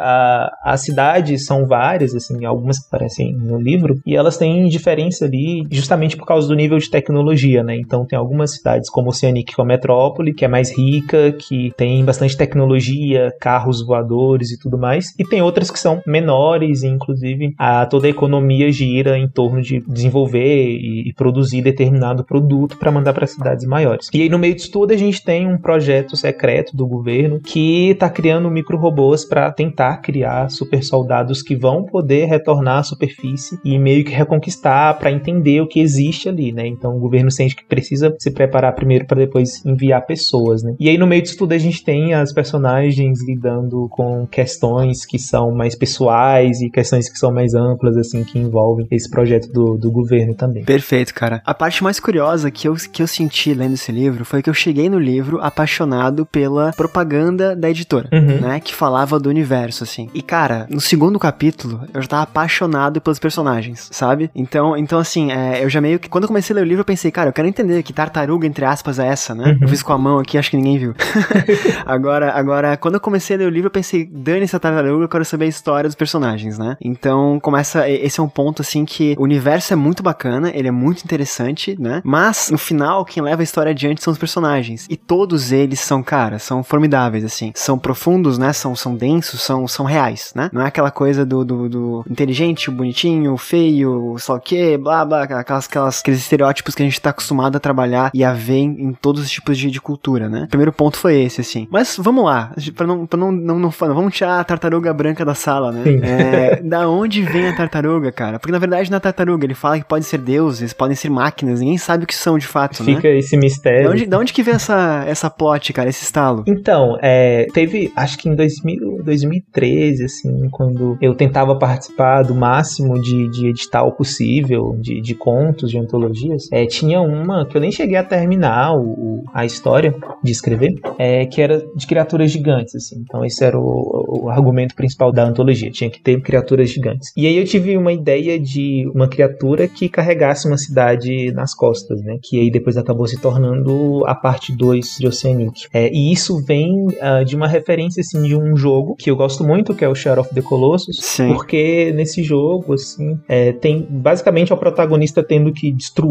as 0.63 0.81
cidades 0.81 1.45
são 1.45 1.65
várias, 1.65 2.15
assim, 2.15 2.45
algumas 2.45 2.79
que 2.79 2.87
aparecem 2.87 3.33
no 3.35 3.59
livro, 3.59 3.99
e 4.05 4.15
elas 4.15 4.37
têm 4.37 4.67
diferença 4.67 5.25
ali 5.25 5.63
justamente 5.71 6.17
por 6.17 6.25
causa 6.25 6.47
do 6.47 6.55
nível 6.63 6.77
de 6.77 6.89
tecnologia, 6.89 7.63
né? 7.63 7.77
Então 7.77 8.05
tem 8.05 8.17
algumas 8.17 8.55
cidades 8.55 8.89
como 8.89 9.09
Oceanic, 9.09 9.53
que 9.53 9.61
é 9.61 9.63
a 9.63 9.67
metrópole, 9.67 10.33
que 10.33 10.45
é 10.45 10.47
mais 10.47 10.75
rica, 10.75 11.31
que 11.31 11.71
tem 11.77 12.03
bastante 12.03 12.37
tecnologia, 12.37 13.33
carros 13.39 13.85
voadores 13.85 14.51
e 14.51 14.59
tudo 14.59 14.77
mais, 14.77 15.13
e 15.19 15.23
tem 15.23 15.41
outras 15.41 15.69
que 15.69 15.79
são 15.79 16.01
menores, 16.07 16.83
e 16.83 16.87
inclusive 16.87 17.53
a, 17.57 17.85
toda 17.85 18.07
a 18.07 18.09
economia 18.09 18.71
gira 18.71 19.17
em 19.17 19.27
torno 19.27 19.61
de 19.61 19.83
desenvolver 19.87 20.77
e, 20.77 21.09
e 21.09 21.13
produzir 21.13 21.61
determinado 21.61 22.23
produto 22.23 22.77
para 22.77 22.91
mandar 22.91 23.13
para 23.13 23.27
cidades 23.27 23.65
maiores. 23.65 24.09
E 24.13 24.21
aí 24.21 24.29
no 24.29 24.39
meio 24.39 24.55
disso 24.55 24.71
tudo 24.71 24.91
a 24.91 24.97
gente 24.97 25.23
tem 25.23 25.47
um 25.47 25.57
projeto 25.57 26.15
secreto 26.15 26.75
do 26.75 26.87
governo 26.87 27.39
que 27.39 27.89
está 27.89 28.09
criando 28.09 28.49
micro-robôs 28.49 29.25
para 29.25 29.51
tentar 29.51 29.97
criar 29.97 30.49
super 30.49 30.83
soldados 30.83 31.41
que 31.41 31.55
vão 31.55 31.83
poder 31.83 32.25
retornar 32.25 32.79
à 32.79 32.83
superfície 32.83 33.59
e 33.63 33.77
meio 33.77 34.03
que 34.05 34.11
reconquistar 34.11 34.97
para 34.97 35.11
entender 35.11 35.61
o 35.61 35.67
que 35.67 35.79
existe 35.79 36.29
ali, 36.29 36.51
né? 36.53 36.67
Então 36.67 36.95
o 36.95 36.99
governo 36.99 37.31
sente 37.31 37.55
que 37.55 37.65
precisa 37.65 38.13
se 38.19 38.31
preparar 38.31 38.73
primeiro 38.73 39.05
para 39.05 39.19
depois 39.19 39.65
enviar 39.65 40.05
pessoas, 40.05 40.63
né? 40.63 40.75
E 40.79 40.89
aí 40.89 40.97
no 40.97 41.07
meio 41.07 41.21
disso 41.21 41.37
tudo 41.37 41.53
a 41.53 41.57
gente 41.57 41.83
tem 41.83 42.13
as 42.13 42.33
personagens 42.33 43.19
lidando 43.25 43.87
com 43.89 44.27
questões 44.27 45.05
que 45.05 45.19
são 45.19 45.51
mais 45.51 45.75
pessoais 45.75 46.61
e 46.61 46.69
questões 46.69 47.09
que 47.09 47.17
são 47.17 47.31
mais 47.31 47.53
amplas, 47.53 47.97
assim, 47.97 48.23
que 48.23 48.39
envolvem 48.39 48.87
esse 48.91 49.09
projeto 49.09 49.51
do, 49.51 49.77
do 49.77 49.91
governo 49.91 50.33
também. 50.33 50.63
Perfeito, 50.63 51.13
cara. 51.13 51.41
A 51.45 51.53
parte 51.53 51.83
mais 51.83 51.99
curiosa 51.99 52.51
que 52.51 52.67
eu, 52.67 52.75
que 52.91 53.01
eu 53.01 53.07
senti 53.07 53.53
lendo 53.53 53.73
esse 53.73 53.91
livro 53.91 54.25
foi 54.25 54.41
que 54.41 54.49
eu 54.49 54.53
cheguei 54.53 54.89
no 54.89 54.99
livro 54.99 55.39
apaixonado 55.41 56.25
pela 56.25 56.71
propaganda 56.73 57.55
da 57.55 57.69
editora, 57.69 58.09
uhum. 58.11 58.41
né? 58.41 58.59
Que 58.59 58.73
falava 58.73 59.19
do 59.19 59.29
universo, 59.29 59.83
assim. 59.83 60.09
E, 60.13 60.21
cara, 60.21 60.67
no 60.69 60.81
segundo 60.81 61.17
capítulo, 61.19 61.81
eu 61.93 62.01
já 62.01 62.07
tava 62.07 62.23
apaixonado 62.23 63.01
pelos 63.01 63.19
personagens, 63.19 63.89
sabe? 63.91 64.29
Então, 64.35 64.75
então 64.77 64.99
assim, 64.99 65.31
é, 65.31 65.63
eu 65.63 65.69
já 65.69 65.79
meio 65.79 65.99
que. 65.99 66.09
Quando 66.09 66.23
eu 66.25 66.27
comecei 66.27 66.42
a 66.51 66.55
ler 66.55 66.61
o 66.61 66.65
livro, 66.65 66.81
eu 66.81 66.85
pensei, 66.85 67.11
cara, 67.11 67.29
eu 67.29 67.33
quero 67.33 67.47
entender 67.47 67.81
que 67.83 67.93
tartaruga, 67.93 68.45
entre 68.45 68.65
aspas, 68.65 68.99
é 68.99 69.07
essa, 69.07 69.33
né? 69.33 69.51
Uhum. 69.51 69.57
Eu 69.61 69.67
fiz 69.67 69.81
com 69.81 69.93
a 69.93 69.97
mão 69.97 70.19
aqui, 70.19 70.37
acho 70.37 70.49
que 70.49 70.57
ninguém 70.57 70.77
viu. 70.77 70.95
agora, 71.85 72.33
agora, 72.33 72.75
quando 72.77 72.95
eu 72.95 72.99
comecei 72.99 73.35
a 73.35 73.39
ler 73.39 73.45
o 73.45 73.49
livro, 73.49 73.67
eu 73.67 73.71
pensei, 73.71 74.05
dane 74.05 74.43
essa 74.43 74.59
tartaruga, 74.59 75.05
eu 75.05 75.09
quero 75.09 75.23
saber 75.23 75.45
a 75.45 75.47
história 75.47 75.87
dos 75.87 75.95
personagens, 75.95 76.57
né? 76.57 76.75
Então, 76.81 77.39
começa. 77.39 77.89
Esse 77.89 78.19
é 78.19 78.23
um 78.23 78.27
ponto, 78.27 78.61
assim, 78.61 78.83
que 78.85 79.15
o 79.17 79.23
universo 79.23 79.71
é 79.73 79.75
muito 79.75 80.03
bacana, 80.03 80.51
ele 80.53 80.67
é 80.67 80.71
muito 80.71 81.03
interessante, 81.03 81.75
né? 81.79 82.01
Mas, 82.03 82.49
no 82.51 82.57
final, 82.57 83.05
quem 83.05 83.21
leva 83.23 83.41
a 83.41 83.43
história 83.43 83.71
adiante 83.71 84.03
são 84.03 84.11
os 84.11 84.19
personagens. 84.19 84.87
E 84.89 84.97
todos 84.97 85.51
eles 85.51 85.79
são, 85.79 86.03
cara, 86.03 86.39
são 86.39 86.63
formidáveis, 86.63 87.23
assim. 87.23 87.51
São 87.55 87.77
profundos, 87.77 88.37
né? 88.37 88.51
São, 88.53 88.75
são 88.75 88.95
densos, 88.95 89.41
são, 89.41 89.67
são 89.67 89.85
reais, 89.85 90.33
né? 90.35 90.49
Não 90.51 90.61
é 90.61 90.67
aquela 90.67 90.91
coisa 90.91 91.25
do, 91.25 91.43
do, 91.45 91.69
do 91.69 92.05
inteligente, 92.09 92.71
bonitinho, 92.71 93.37
feio, 93.37 94.15
só 94.19 94.35
o 94.35 94.39
que, 94.39 94.77
blá, 94.77 95.05
blá, 95.05 95.23
aquelas, 95.23 95.67
aquelas, 95.67 95.99
aqueles 95.99 96.22
estereótipos 96.23 96.75
que 96.75 96.81
a 96.81 96.85
gente 96.85 96.99
tá 96.99 97.09
acostumado 97.09 97.55
a 97.55 97.59
trabalhar 97.59 98.11
e 98.13 98.23
a 98.23 98.33
ver 98.33 98.57
em, 98.57 98.89
em 98.89 98.93
todos 98.93 99.23
os 99.23 99.31
tipos 99.31 99.57
de, 99.57 99.69
de 99.69 99.81
cultura, 99.81 100.29
né? 100.29 100.43
O 100.43 100.47
primeiro 100.47 100.71
ponto 100.71 100.97
foi 100.97 101.21
esse, 101.21 101.41
assim. 101.41 101.67
Mas 101.69 101.97
vamos 101.99 102.25
lá, 102.25 102.53
pra 102.75 102.87
não, 102.87 103.05
pra 103.05 103.19
não, 103.19 103.31
não, 103.31 103.59
não, 103.59 103.69
não 103.69 103.93
vamos 103.93 104.15
tirar 104.15 104.39
a 104.39 104.43
tartaruga 104.43 104.93
branca 104.93 105.25
da 105.25 105.35
sala, 105.35 105.71
né? 105.71 105.83
É, 106.03 106.61
da 106.61 106.87
onde 106.87 107.21
vem 107.21 107.47
a 107.47 107.55
tartaruga, 107.55 108.11
cara? 108.11 108.39
Porque 108.39 108.51
na 108.51 108.59
verdade 108.59 108.91
na 108.91 108.99
tartaruga 108.99 109.45
ele 109.45 109.53
fala 109.53 109.79
que 109.79 109.85
pode 109.85 110.05
ser 110.05 110.17
deuses, 110.17 110.73
podem 110.73 110.95
ser 110.95 111.09
máquinas, 111.09 111.59
ninguém 111.59 111.77
sabe 111.77 112.03
o 112.03 112.07
que 112.07 112.15
são 112.15 112.37
de 112.37 112.47
fato, 112.47 112.77
Fica 112.77 112.91
né? 112.91 112.95
Fica 112.97 113.09
esse 113.09 113.37
mistério. 113.37 113.85
Da 113.85 113.91
onde, 113.91 114.05
da 114.05 114.19
onde 114.19 114.33
que 114.33 114.43
vem 114.43 114.55
essa, 114.55 115.03
essa 115.07 115.29
plot, 115.29 115.73
cara, 115.73 115.89
esse 115.89 116.03
estalo? 116.03 116.43
Então, 116.47 116.97
é, 117.01 117.47
teve, 117.53 117.91
acho 117.95 118.17
que 118.17 118.29
em 118.29 118.35
2000, 118.35 119.03
2013, 119.03 120.05
assim, 120.05 120.49
quando 120.51 120.97
eu 121.01 121.15
tentava 121.15 121.57
participar 121.57 122.23
do 122.23 122.35
máximo 122.35 123.01
de, 123.01 123.29
de 123.29 123.47
edital 123.47 123.91
possível, 123.91 124.75
de, 124.79 125.01
de 125.01 125.15
contos, 125.15 125.71
de 125.71 125.77
antologias, 126.13 126.47
é, 126.51 126.65
tinha 126.65 127.01
uma 127.01 127.45
que 127.45 127.57
eu 127.57 127.61
nem 127.61 127.71
cheguei 127.71 127.97
a 127.97 128.03
terminar 128.03 128.75
o, 128.75 129.23
a 129.33 129.45
história 129.45 129.93
de 130.23 130.31
escrever, 130.31 130.75
é, 130.97 131.25
que 131.25 131.41
era 131.41 131.65
de 131.75 131.87
criaturas 131.87 132.31
gigantes, 132.31 132.75
assim. 132.75 133.01
Então 133.01 133.25
esse 133.25 133.43
era 133.43 133.57
o, 133.57 134.23
o 134.23 134.29
argumento 134.29 134.75
principal 134.75 135.11
da 135.11 135.25
antologia, 135.25 135.71
tinha 135.71 135.89
que 135.89 135.99
ter 135.99 136.21
criaturas 136.21 136.69
gigantes. 136.69 137.11
E 137.17 137.27
aí 137.27 137.37
eu 137.37 137.45
tive 137.45 137.75
uma 137.75 137.91
ideia 137.91 138.39
de 138.39 138.89
uma 138.93 139.07
criatura 139.07 139.67
que 139.67 139.89
carregasse 139.89 140.47
uma 140.47 140.57
cidade 140.57 141.31
nas 141.33 141.53
costas, 141.53 142.01
né? 142.01 142.17
Que 142.21 142.39
aí 142.39 142.51
depois 142.51 142.77
acabou 142.77 143.07
se 143.07 143.19
tornando 143.19 144.03
a 144.05 144.15
parte 144.15 144.55
2 144.55 144.97
de 144.99 145.07
Oceanic. 145.07 145.67
É, 145.73 145.91
e 145.91 146.11
isso 146.11 146.43
vem 146.45 146.85
uh, 146.87 147.25
de 147.25 147.35
uma 147.35 147.47
referência, 147.47 148.01
assim, 148.01 148.21
de 148.21 148.35
um 148.35 148.55
jogo 148.55 148.95
que 148.95 149.09
eu 149.09 149.15
gosto 149.15 149.43
muito, 149.43 149.73
que 149.73 149.83
é 149.83 149.89
o 149.89 149.95
Shadow 149.95 150.23
of 150.23 150.33
the 150.33 150.41
Colossus, 150.41 150.97
Sim. 150.99 151.33
porque 151.33 151.91
nesse 151.95 152.23
jogo, 152.23 152.73
assim, 152.73 153.19
é, 153.27 153.51
tem 153.51 153.85
basicamente 153.89 154.53
o 154.53 154.57
protagonista 154.57 155.23
tendo 155.23 155.51
que 155.51 155.71
destruir 155.71 156.02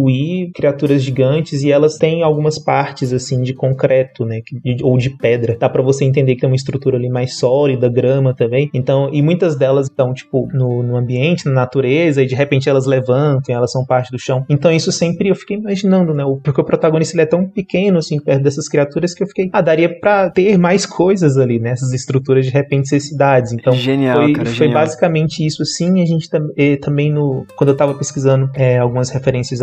criaturas 0.54 1.02
gigantes 1.02 1.62
e 1.62 1.70
elas 1.70 1.96
têm 1.96 2.22
algumas 2.22 2.58
partes, 2.58 3.12
assim, 3.12 3.42
de 3.42 3.54
concreto, 3.54 4.24
né, 4.24 4.40
ou 4.82 4.96
de 4.96 5.10
pedra. 5.10 5.56
Dá 5.58 5.68
para 5.68 5.82
você 5.82 6.04
entender 6.04 6.34
que 6.34 6.40
tem 6.40 6.50
uma 6.50 6.56
estrutura 6.56 6.96
ali 6.96 7.08
mais 7.08 7.36
sólida, 7.36 7.88
grama 7.88 8.34
também. 8.34 8.70
Então, 8.74 9.08
e 9.12 9.22
muitas 9.22 9.56
delas 9.56 9.88
estão, 9.88 10.12
tipo, 10.12 10.48
no, 10.52 10.82
no 10.82 10.96
ambiente, 10.96 11.46
na 11.46 11.52
natureza, 11.52 12.22
e 12.22 12.26
de 12.26 12.34
repente 12.34 12.68
elas 12.68 12.86
levantam, 12.86 13.54
elas 13.54 13.72
são 13.72 13.84
parte 13.84 14.10
do 14.10 14.18
chão. 14.18 14.44
Então, 14.48 14.70
isso 14.70 14.90
sempre 14.92 15.28
eu 15.28 15.34
fiquei 15.34 15.56
imaginando, 15.56 16.14
né, 16.14 16.24
porque 16.42 16.60
o 16.60 16.64
protagonista 16.64 17.14
ele 17.14 17.22
é 17.22 17.26
tão 17.26 17.48
pequeno, 17.48 17.98
assim, 17.98 18.20
perto 18.20 18.42
dessas 18.42 18.68
criaturas 18.68 19.14
que 19.14 19.22
eu 19.22 19.26
fiquei, 19.26 19.50
ah, 19.52 19.60
daria 19.60 19.88
pra 20.00 20.30
ter 20.30 20.56
mais 20.58 20.86
coisas 20.86 21.36
ali, 21.36 21.58
né, 21.58 21.70
essas 21.70 21.92
estruturas 21.92 22.44
de 22.46 22.52
repente 22.52 22.88
ser 22.88 23.00
cidades. 23.00 23.52
Então, 23.52 23.72
genial, 23.72 24.16
foi, 24.16 24.32
cara, 24.32 24.46
foi 24.46 24.54
genial. 24.54 24.80
basicamente 24.80 25.44
isso, 25.44 25.64
sim. 25.64 26.02
A 26.02 26.06
gente 26.06 26.28
também 26.80 27.12
no 27.12 27.44
quando 27.56 27.70
eu 27.70 27.76
tava 27.76 27.94
pesquisando 27.94 28.50
é, 28.54 28.78
algumas 28.78 29.10
referências 29.10 29.62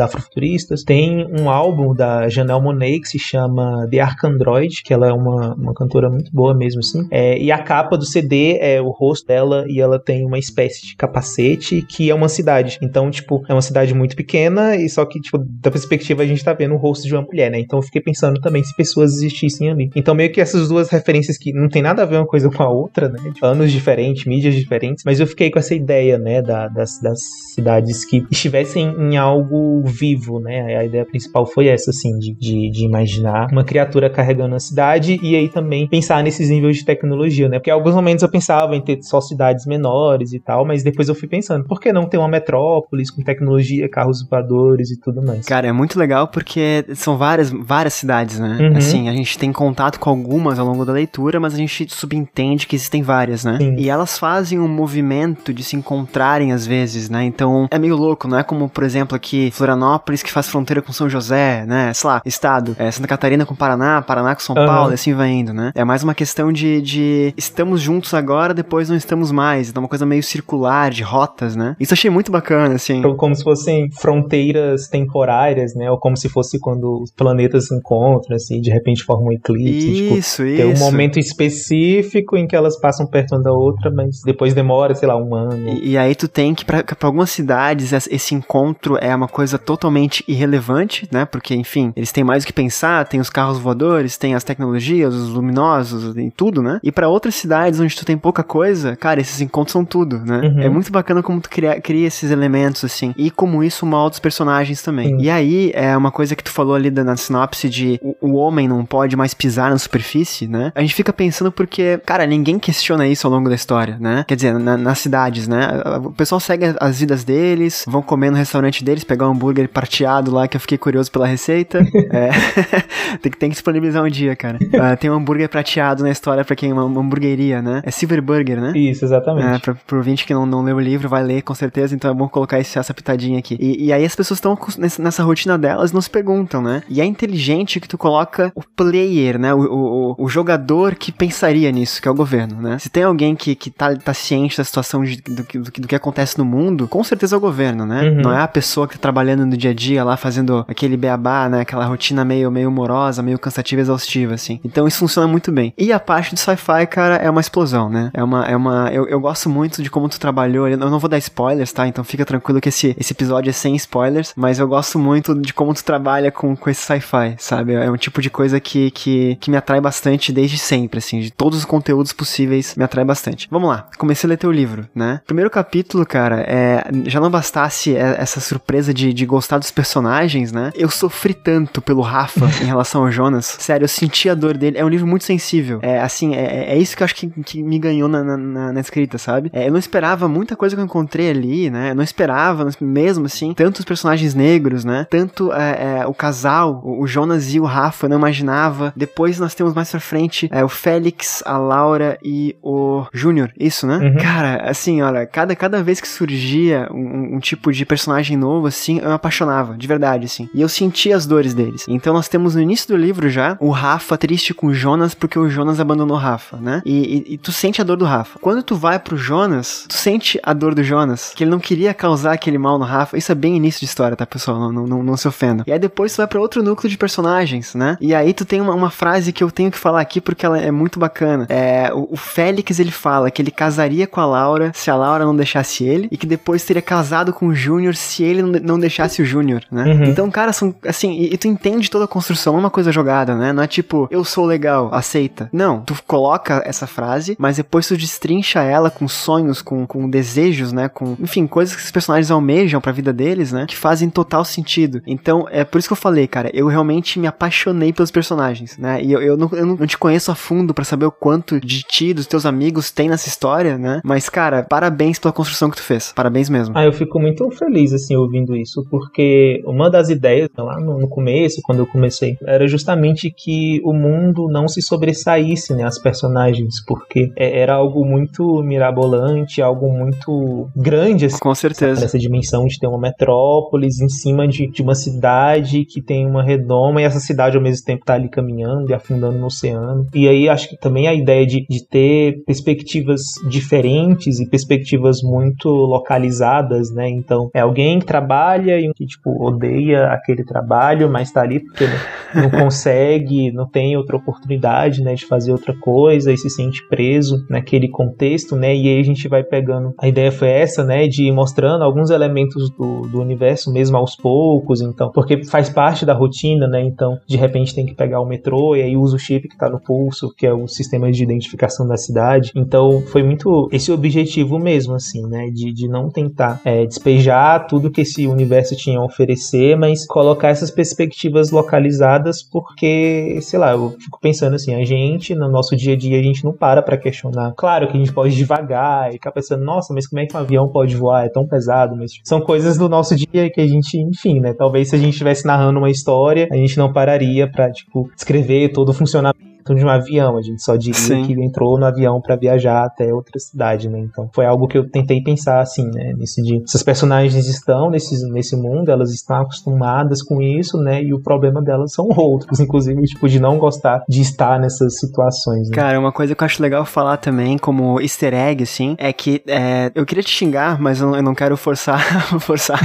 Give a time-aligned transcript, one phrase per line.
[0.86, 5.54] tem um álbum da Janelle Monáe que se chama The Arcandroid, que ela é uma,
[5.56, 7.08] uma cantora muito boa mesmo, assim.
[7.12, 10.86] É, e a capa do CD é o rosto dela e ela tem uma espécie
[10.86, 12.78] de capacete que é uma cidade.
[12.82, 16.44] Então, tipo, é uma cidade muito pequena e só que, tipo, da perspectiva a gente
[16.44, 17.60] tá vendo o rosto de uma mulher, né?
[17.60, 19.90] Então eu fiquei pensando também se pessoas existissem ali.
[19.96, 22.64] Então meio que essas duas referências que não tem nada a ver uma coisa com
[22.64, 23.20] a outra, né?
[23.34, 27.20] Tipo, anos diferentes, mídias diferentes, mas eu fiquei com essa ideia, né, da, das, das
[27.54, 30.09] cidades que estivessem em algo vivo,
[30.40, 30.78] né?
[30.78, 35.20] A ideia principal foi essa, assim, de, de, de imaginar uma criatura carregando a cidade
[35.22, 37.60] e aí também pensar nesses níveis de tecnologia, né?
[37.60, 41.10] Porque em alguns momentos eu pensava em ter só cidades menores e tal, mas depois
[41.10, 45.22] eu fui pensando, por que não ter uma metrópolis com tecnologia, carros voadores e tudo
[45.22, 45.46] mais?
[45.46, 48.58] Cara, é muito legal porque são várias, várias cidades, né?
[48.60, 48.78] Uhum.
[48.78, 52.68] Assim, a gente tem contato com algumas ao longo da leitura, mas a gente subentende
[52.68, 53.58] que existem várias, né?
[53.58, 53.76] Sim.
[53.78, 57.24] E elas fazem um movimento de se encontrarem às vezes, né?
[57.24, 60.92] Então é meio louco, não é como, por exemplo, aqui Florianópolis que faz fronteira com
[60.92, 61.94] São José, né?
[61.94, 62.76] Sei lá, estado.
[62.80, 64.66] É, Santa Catarina com Paraná, Paraná com São uhum.
[64.66, 65.72] Paulo, e assim vai indo, né?
[65.76, 69.70] É mais uma questão de, de estamos juntos agora, depois não estamos mais.
[69.70, 71.76] Então é uma coisa meio circular, de rotas, né?
[71.80, 73.02] Isso achei muito bacana, assim.
[73.16, 75.90] Como se fossem fronteiras temporárias, né?
[75.90, 79.92] Ou como se fosse quando os planetas se encontram, assim, de repente formam um eclipse.
[79.92, 80.44] Isso, tipo, isso.
[80.44, 84.96] Tem um momento específico em que elas passam perto uma da outra, mas depois demora,
[84.96, 85.70] sei lá, um ano.
[85.70, 89.89] E, e aí tu tem que, para algumas cidades, esse encontro é uma coisa totalmente
[89.90, 91.26] totalmente irrelevante, né?
[91.26, 95.14] Porque, enfim, eles têm mais o que pensar, tem os carros voadores, tem as tecnologias,
[95.14, 96.80] os luminosos, tem tudo, né?
[96.84, 100.42] E para outras cidades onde tu tem pouca coisa, cara, esses encontros são tudo, né?
[100.44, 100.62] Uhum.
[100.62, 104.20] É muito bacana como tu cria, cria esses elementos, assim, e como isso molda os
[104.20, 105.20] personagens também.
[105.20, 108.68] E aí, é uma coisa que tu falou ali na sinopse de o, o homem
[108.68, 110.72] não pode mais pisar na superfície, né?
[110.76, 114.24] A gente fica pensando porque, cara, ninguém questiona isso ao longo da história, né?
[114.28, 115.68] Quer dizer, na, nas cidades, né?
[116.04, 120.32] O pessoal segue as vidas deles, vão comer no restaurante deles, pegar um hambúrguer parteado
[120.32, 121.80] lá, que eu fiquei curioso pela receita.
[122.12, 122.30] é.
[123.22, 124.58] tem, que, tem que disponibilizar um dia, cara.
[124.58, 127.82] Uh, tem um hambúrguer prateado na história pra quem é uma, uma hamburgueria, né?
[127.86, 128.74] É Silver Burger, né?
[128.76, 129.48] Isso, exatamente.
[129.48, 132.12] É, pra, pro ouvinte que não, não leu o livro, vai ler com certeza, então
[132.12, 133.58] é bom colocar esse, essa pitadinha aqui.
[133.60, 134.58] E, e aí as pessoas estão
[135.00, 136.84] nessa rotina delas não se perguntam, né?
[136.90, 139.54] E é inteligente que tu coloca o player, né?
[139.54, 142.78] O, o, o jogador que pensaria nisso, que é o governo, né?
[142.80, 145.96] Se tem alguém que, que tá, tá ciente da situação de, do, do, do, que
[145.96, 148.10] acontece no mundo, com certeza é o governo, né?
[148.10, 148.22] Uhum.
[148.22, 151.48] Não é a pessoa que tá trabalhando no dia a dia lá, fazendo aquele beabá,
[151.50, 151.62] né?
[151.62, 154.60] Aquela rotina meio, meio morosa, meio cansativa exaustiva, assim.
[154.64, 155.74] Então isso funciona muito bem.
[155.78, 158.10] E a parte do sci-fi, cara, é uma explosão, né?
[158.14, 158.46] É uma.
[158.46, 160.68] É uma eu, eu gosto muito de como tu trabalhou.
[160.68, 161.88] Eu não vou dar spoilers, tá?
[161.88, 165.54] Então fica tranquilo que esse, esse episódio é sem spoilers, mas eu gosto muito de
[165.54, 167.74] como tu trabalha com, com esse sci-fi, sabe?
[167.74, 171.32] É um tipo de coisa que, que, que me atrai bastante desde sempre, assim, de
[171.32, 173.48] todos os conteúdos possíveis me atrai bastante.
[173.52, 175.22] Vamos lá, comecei a ler teu livro, né?
[175.26, 180.72] Primeiro capítulo, cara, é, já não bastasse essa surpresa de, de gostar dos personagens, né?
[180.76, 183.58] Eu sofri tanto pelo Rafa em relação ao Jonas.
[183.60, 184.78] Sério, eu senti a dor dele.
[184.78, 185.80] É um livro muito sensível.
[185.82, 188.80] É assim, é, é isso que eu acho que, que me ganhou na, na, na
[188.80, 189.50] escrita, sabe?
[189.54, 191.92] É, eu não esperava muita coisa que eu encontrei ali, né?
[191.92, 195.06] Eu não esperava, mesmo assim, tantos personagens negros, né?
[195.10, 198.94] Tanto é, é, o casal, o Jonas e o Rafa, eu não imaginava.
[198.96, 203.52] Depois nós temos mais pra frente é, o Félix, a Laura e o Júnior.
[203.60, 203.98] Isso, né?
[203.98, 204.18] Uhum.
[204.18, 209.00] Cara, assim, olha, cada, cada vez que surgia um, um, tipo de personagem novo, assim,
[209.00, 210.50] eu me apaixonava, de verdade, assim.
[210.54, 211.86] E eu sentia as dores deles.
[211.88, 215.40] Então nós temos no início do livro já o Rafa triste com o Jonas porque
[215.40, 216.82] o Jonas abandonou o Rafa, né?
[216.86, 218.40] E, e, e tu sente a dor do Rafa.
[218.40, 221.94] Quando tu vai pro Jonas, tu sente a dor do Jonas, que ele não queria
[221.94, 223.18] causar aquele mal no Rafa.
[223.18, 224.60] Isso é bem início de história, tá, pessoal?
[224.60, 225.64] Não, não, não, não se ofenda.
[225.66, 227.98] E aí depois tu vai pra outro núcleo de personagens, né?
[228.02, 230.60] E aí tu tem uma, uma frase que eu tenho que falar aqui porque ela
[230.60, 231.46] é muito bacana.
[231.50, 235.26] É, o, o Félix, ele fala que ele casaria com a Laura se a Laura
[235.26, 238.80] não deixasse ele e que depois teria casado com o Júnior se ele não, não
[238.80, 239.84] deixasse o Júnior, né?
[239.84, 240.04] Uhum.
[240.06, 242.92] Então, cara, são assim, e, e, tu entende toda a construção, não é uma coisa
[242.92, 243.54] jogada, né?
[243.54, 245.50] Não é tipo, eu sou legal, aceita.
[245.54, 250.74] Não, tu coloca essa frase, mas depois tu destrincha ela com sonhos, com, com desejos,
[250.74, 250.90] né?
[250.90, 253.66] Com, enfim, coisas que os personagens almejam pra vida deles, né?
[253.68, 255.02] Que fazem total sentido.
[255.06, 259.02] Então, é por isso que eu falei, cara, eu realmente me apaixonei pelos personagens, né?
[259.04, 261.84] E eu, eu, não, eu não te conheço a fundo para saber o quanto de
[261.84, 264.02] ti, dos teus amigos tem nessa história, né?
[264.04, 266.12] Mas, cara, parabéns pela construção que tu fez.
[266.14, 266.78] Parabéns mesmo.
[266.78, 269.19] Ah, eu fico muito feliz, assim, ouvindo isso, porque
[269.66, 274.48] uma das ideias lá no, no começo, quando eu comecei, era justamente que o mundo
[274.50, 275.84] não se sobressaísse, né?
[275.84, 281.40] As personagens, porque é, era algo muito mirabolante, algo muito grande, assim.
[281.40, 282.06] Com certeza.
[282.06, 286.44] Essa dimensão de ter uma metrópolis em cima de, de uma cidade que tem uma
[286.44, 290.08] redoma e essa cidade ao mesmo tempo tá ali caminhando e afundando no oceano.
[290.14, 295.70] E aí acho que também a ideia de, de ter perspectivas diferentes e perspectivas muito
[295.70, 297.10] localizadas, né?
[297.10, 301.86] Então, é alguém que trabalha e que, tipo, odeia aquele trabalho, mas tá ali porque
[302.34, 307.46] não consegue, não tem outra oportunidade, né, de fazer outra coisa e se sente preso
[307.50, 308.76] naquele contexto, né?
[308.76, 309.94] E aí a gente vai pegando.
[310.00, 314.16] A ideia foi essa, né, de ir mostrando alguns elementos do, do universo mesmo aos
[314.16, 316.82] poucos, então, porque faz parte da rotina, né?
[316.82, 319.70] Então, de repente tem que pegar o metrô e aí usa o chip que tá
[319.70, 322.52] no pulso, que é o sistema de identificação da cidade.
[322.56, 325.50] Então, foi muito esse objetivo mesmo, assim, né?
[325.50, 330.50] De, de não tentar é, despejar tudo que esse universo tinha a oferecer, mas colocar
[330.50, 335.94] essas perspectivas localizadas, porque, sei lá, eu fico pensando assim, a gente, no nosso dia
[335.94, 337.54] a dia, a gente não para pra questionar.
[337.56, 340.40] Claro que a gente pode devagar e ficar pensando, nossa, mas como é que um
[340.40, 341.26] avião pode voar?
[341.26, 344.54] É tão pesado, mas são coisas do nosso dia que a gente, enfim, né?
[344.54, 348.70] Talvez se a gente estivesse narrando uma história, a gente não pararia pra, tipo, escrever
[348.70, 350.38] todo o funcionamento de um avião.
[350.38, 351.26] A gente só diria Sim.
[351.26, 354.00] que ele entrou no avião para viajar até outra cidade, né?
[354.00, 356.14] Então foi algo que eu tentei pensar assim, né?
[356.18, 361.04] Nesse de essas personagens estão nesse, nesse mundo, elas estão acostumadas com isso, né?
[361.04, 365.70] E o problema delas são outros, inclusive, tipo, de não gostar de estar nessas situações.
[365.70, 365.76] Né?
[365.76, 369.42] Cara, uma coisa que eu acho legal falar também, como easter egg, assim, é que
[369.48, 372.00] é, eu queria te xingar, mas eu, eu não quero forçar,
[372.40, 372.80] forçar,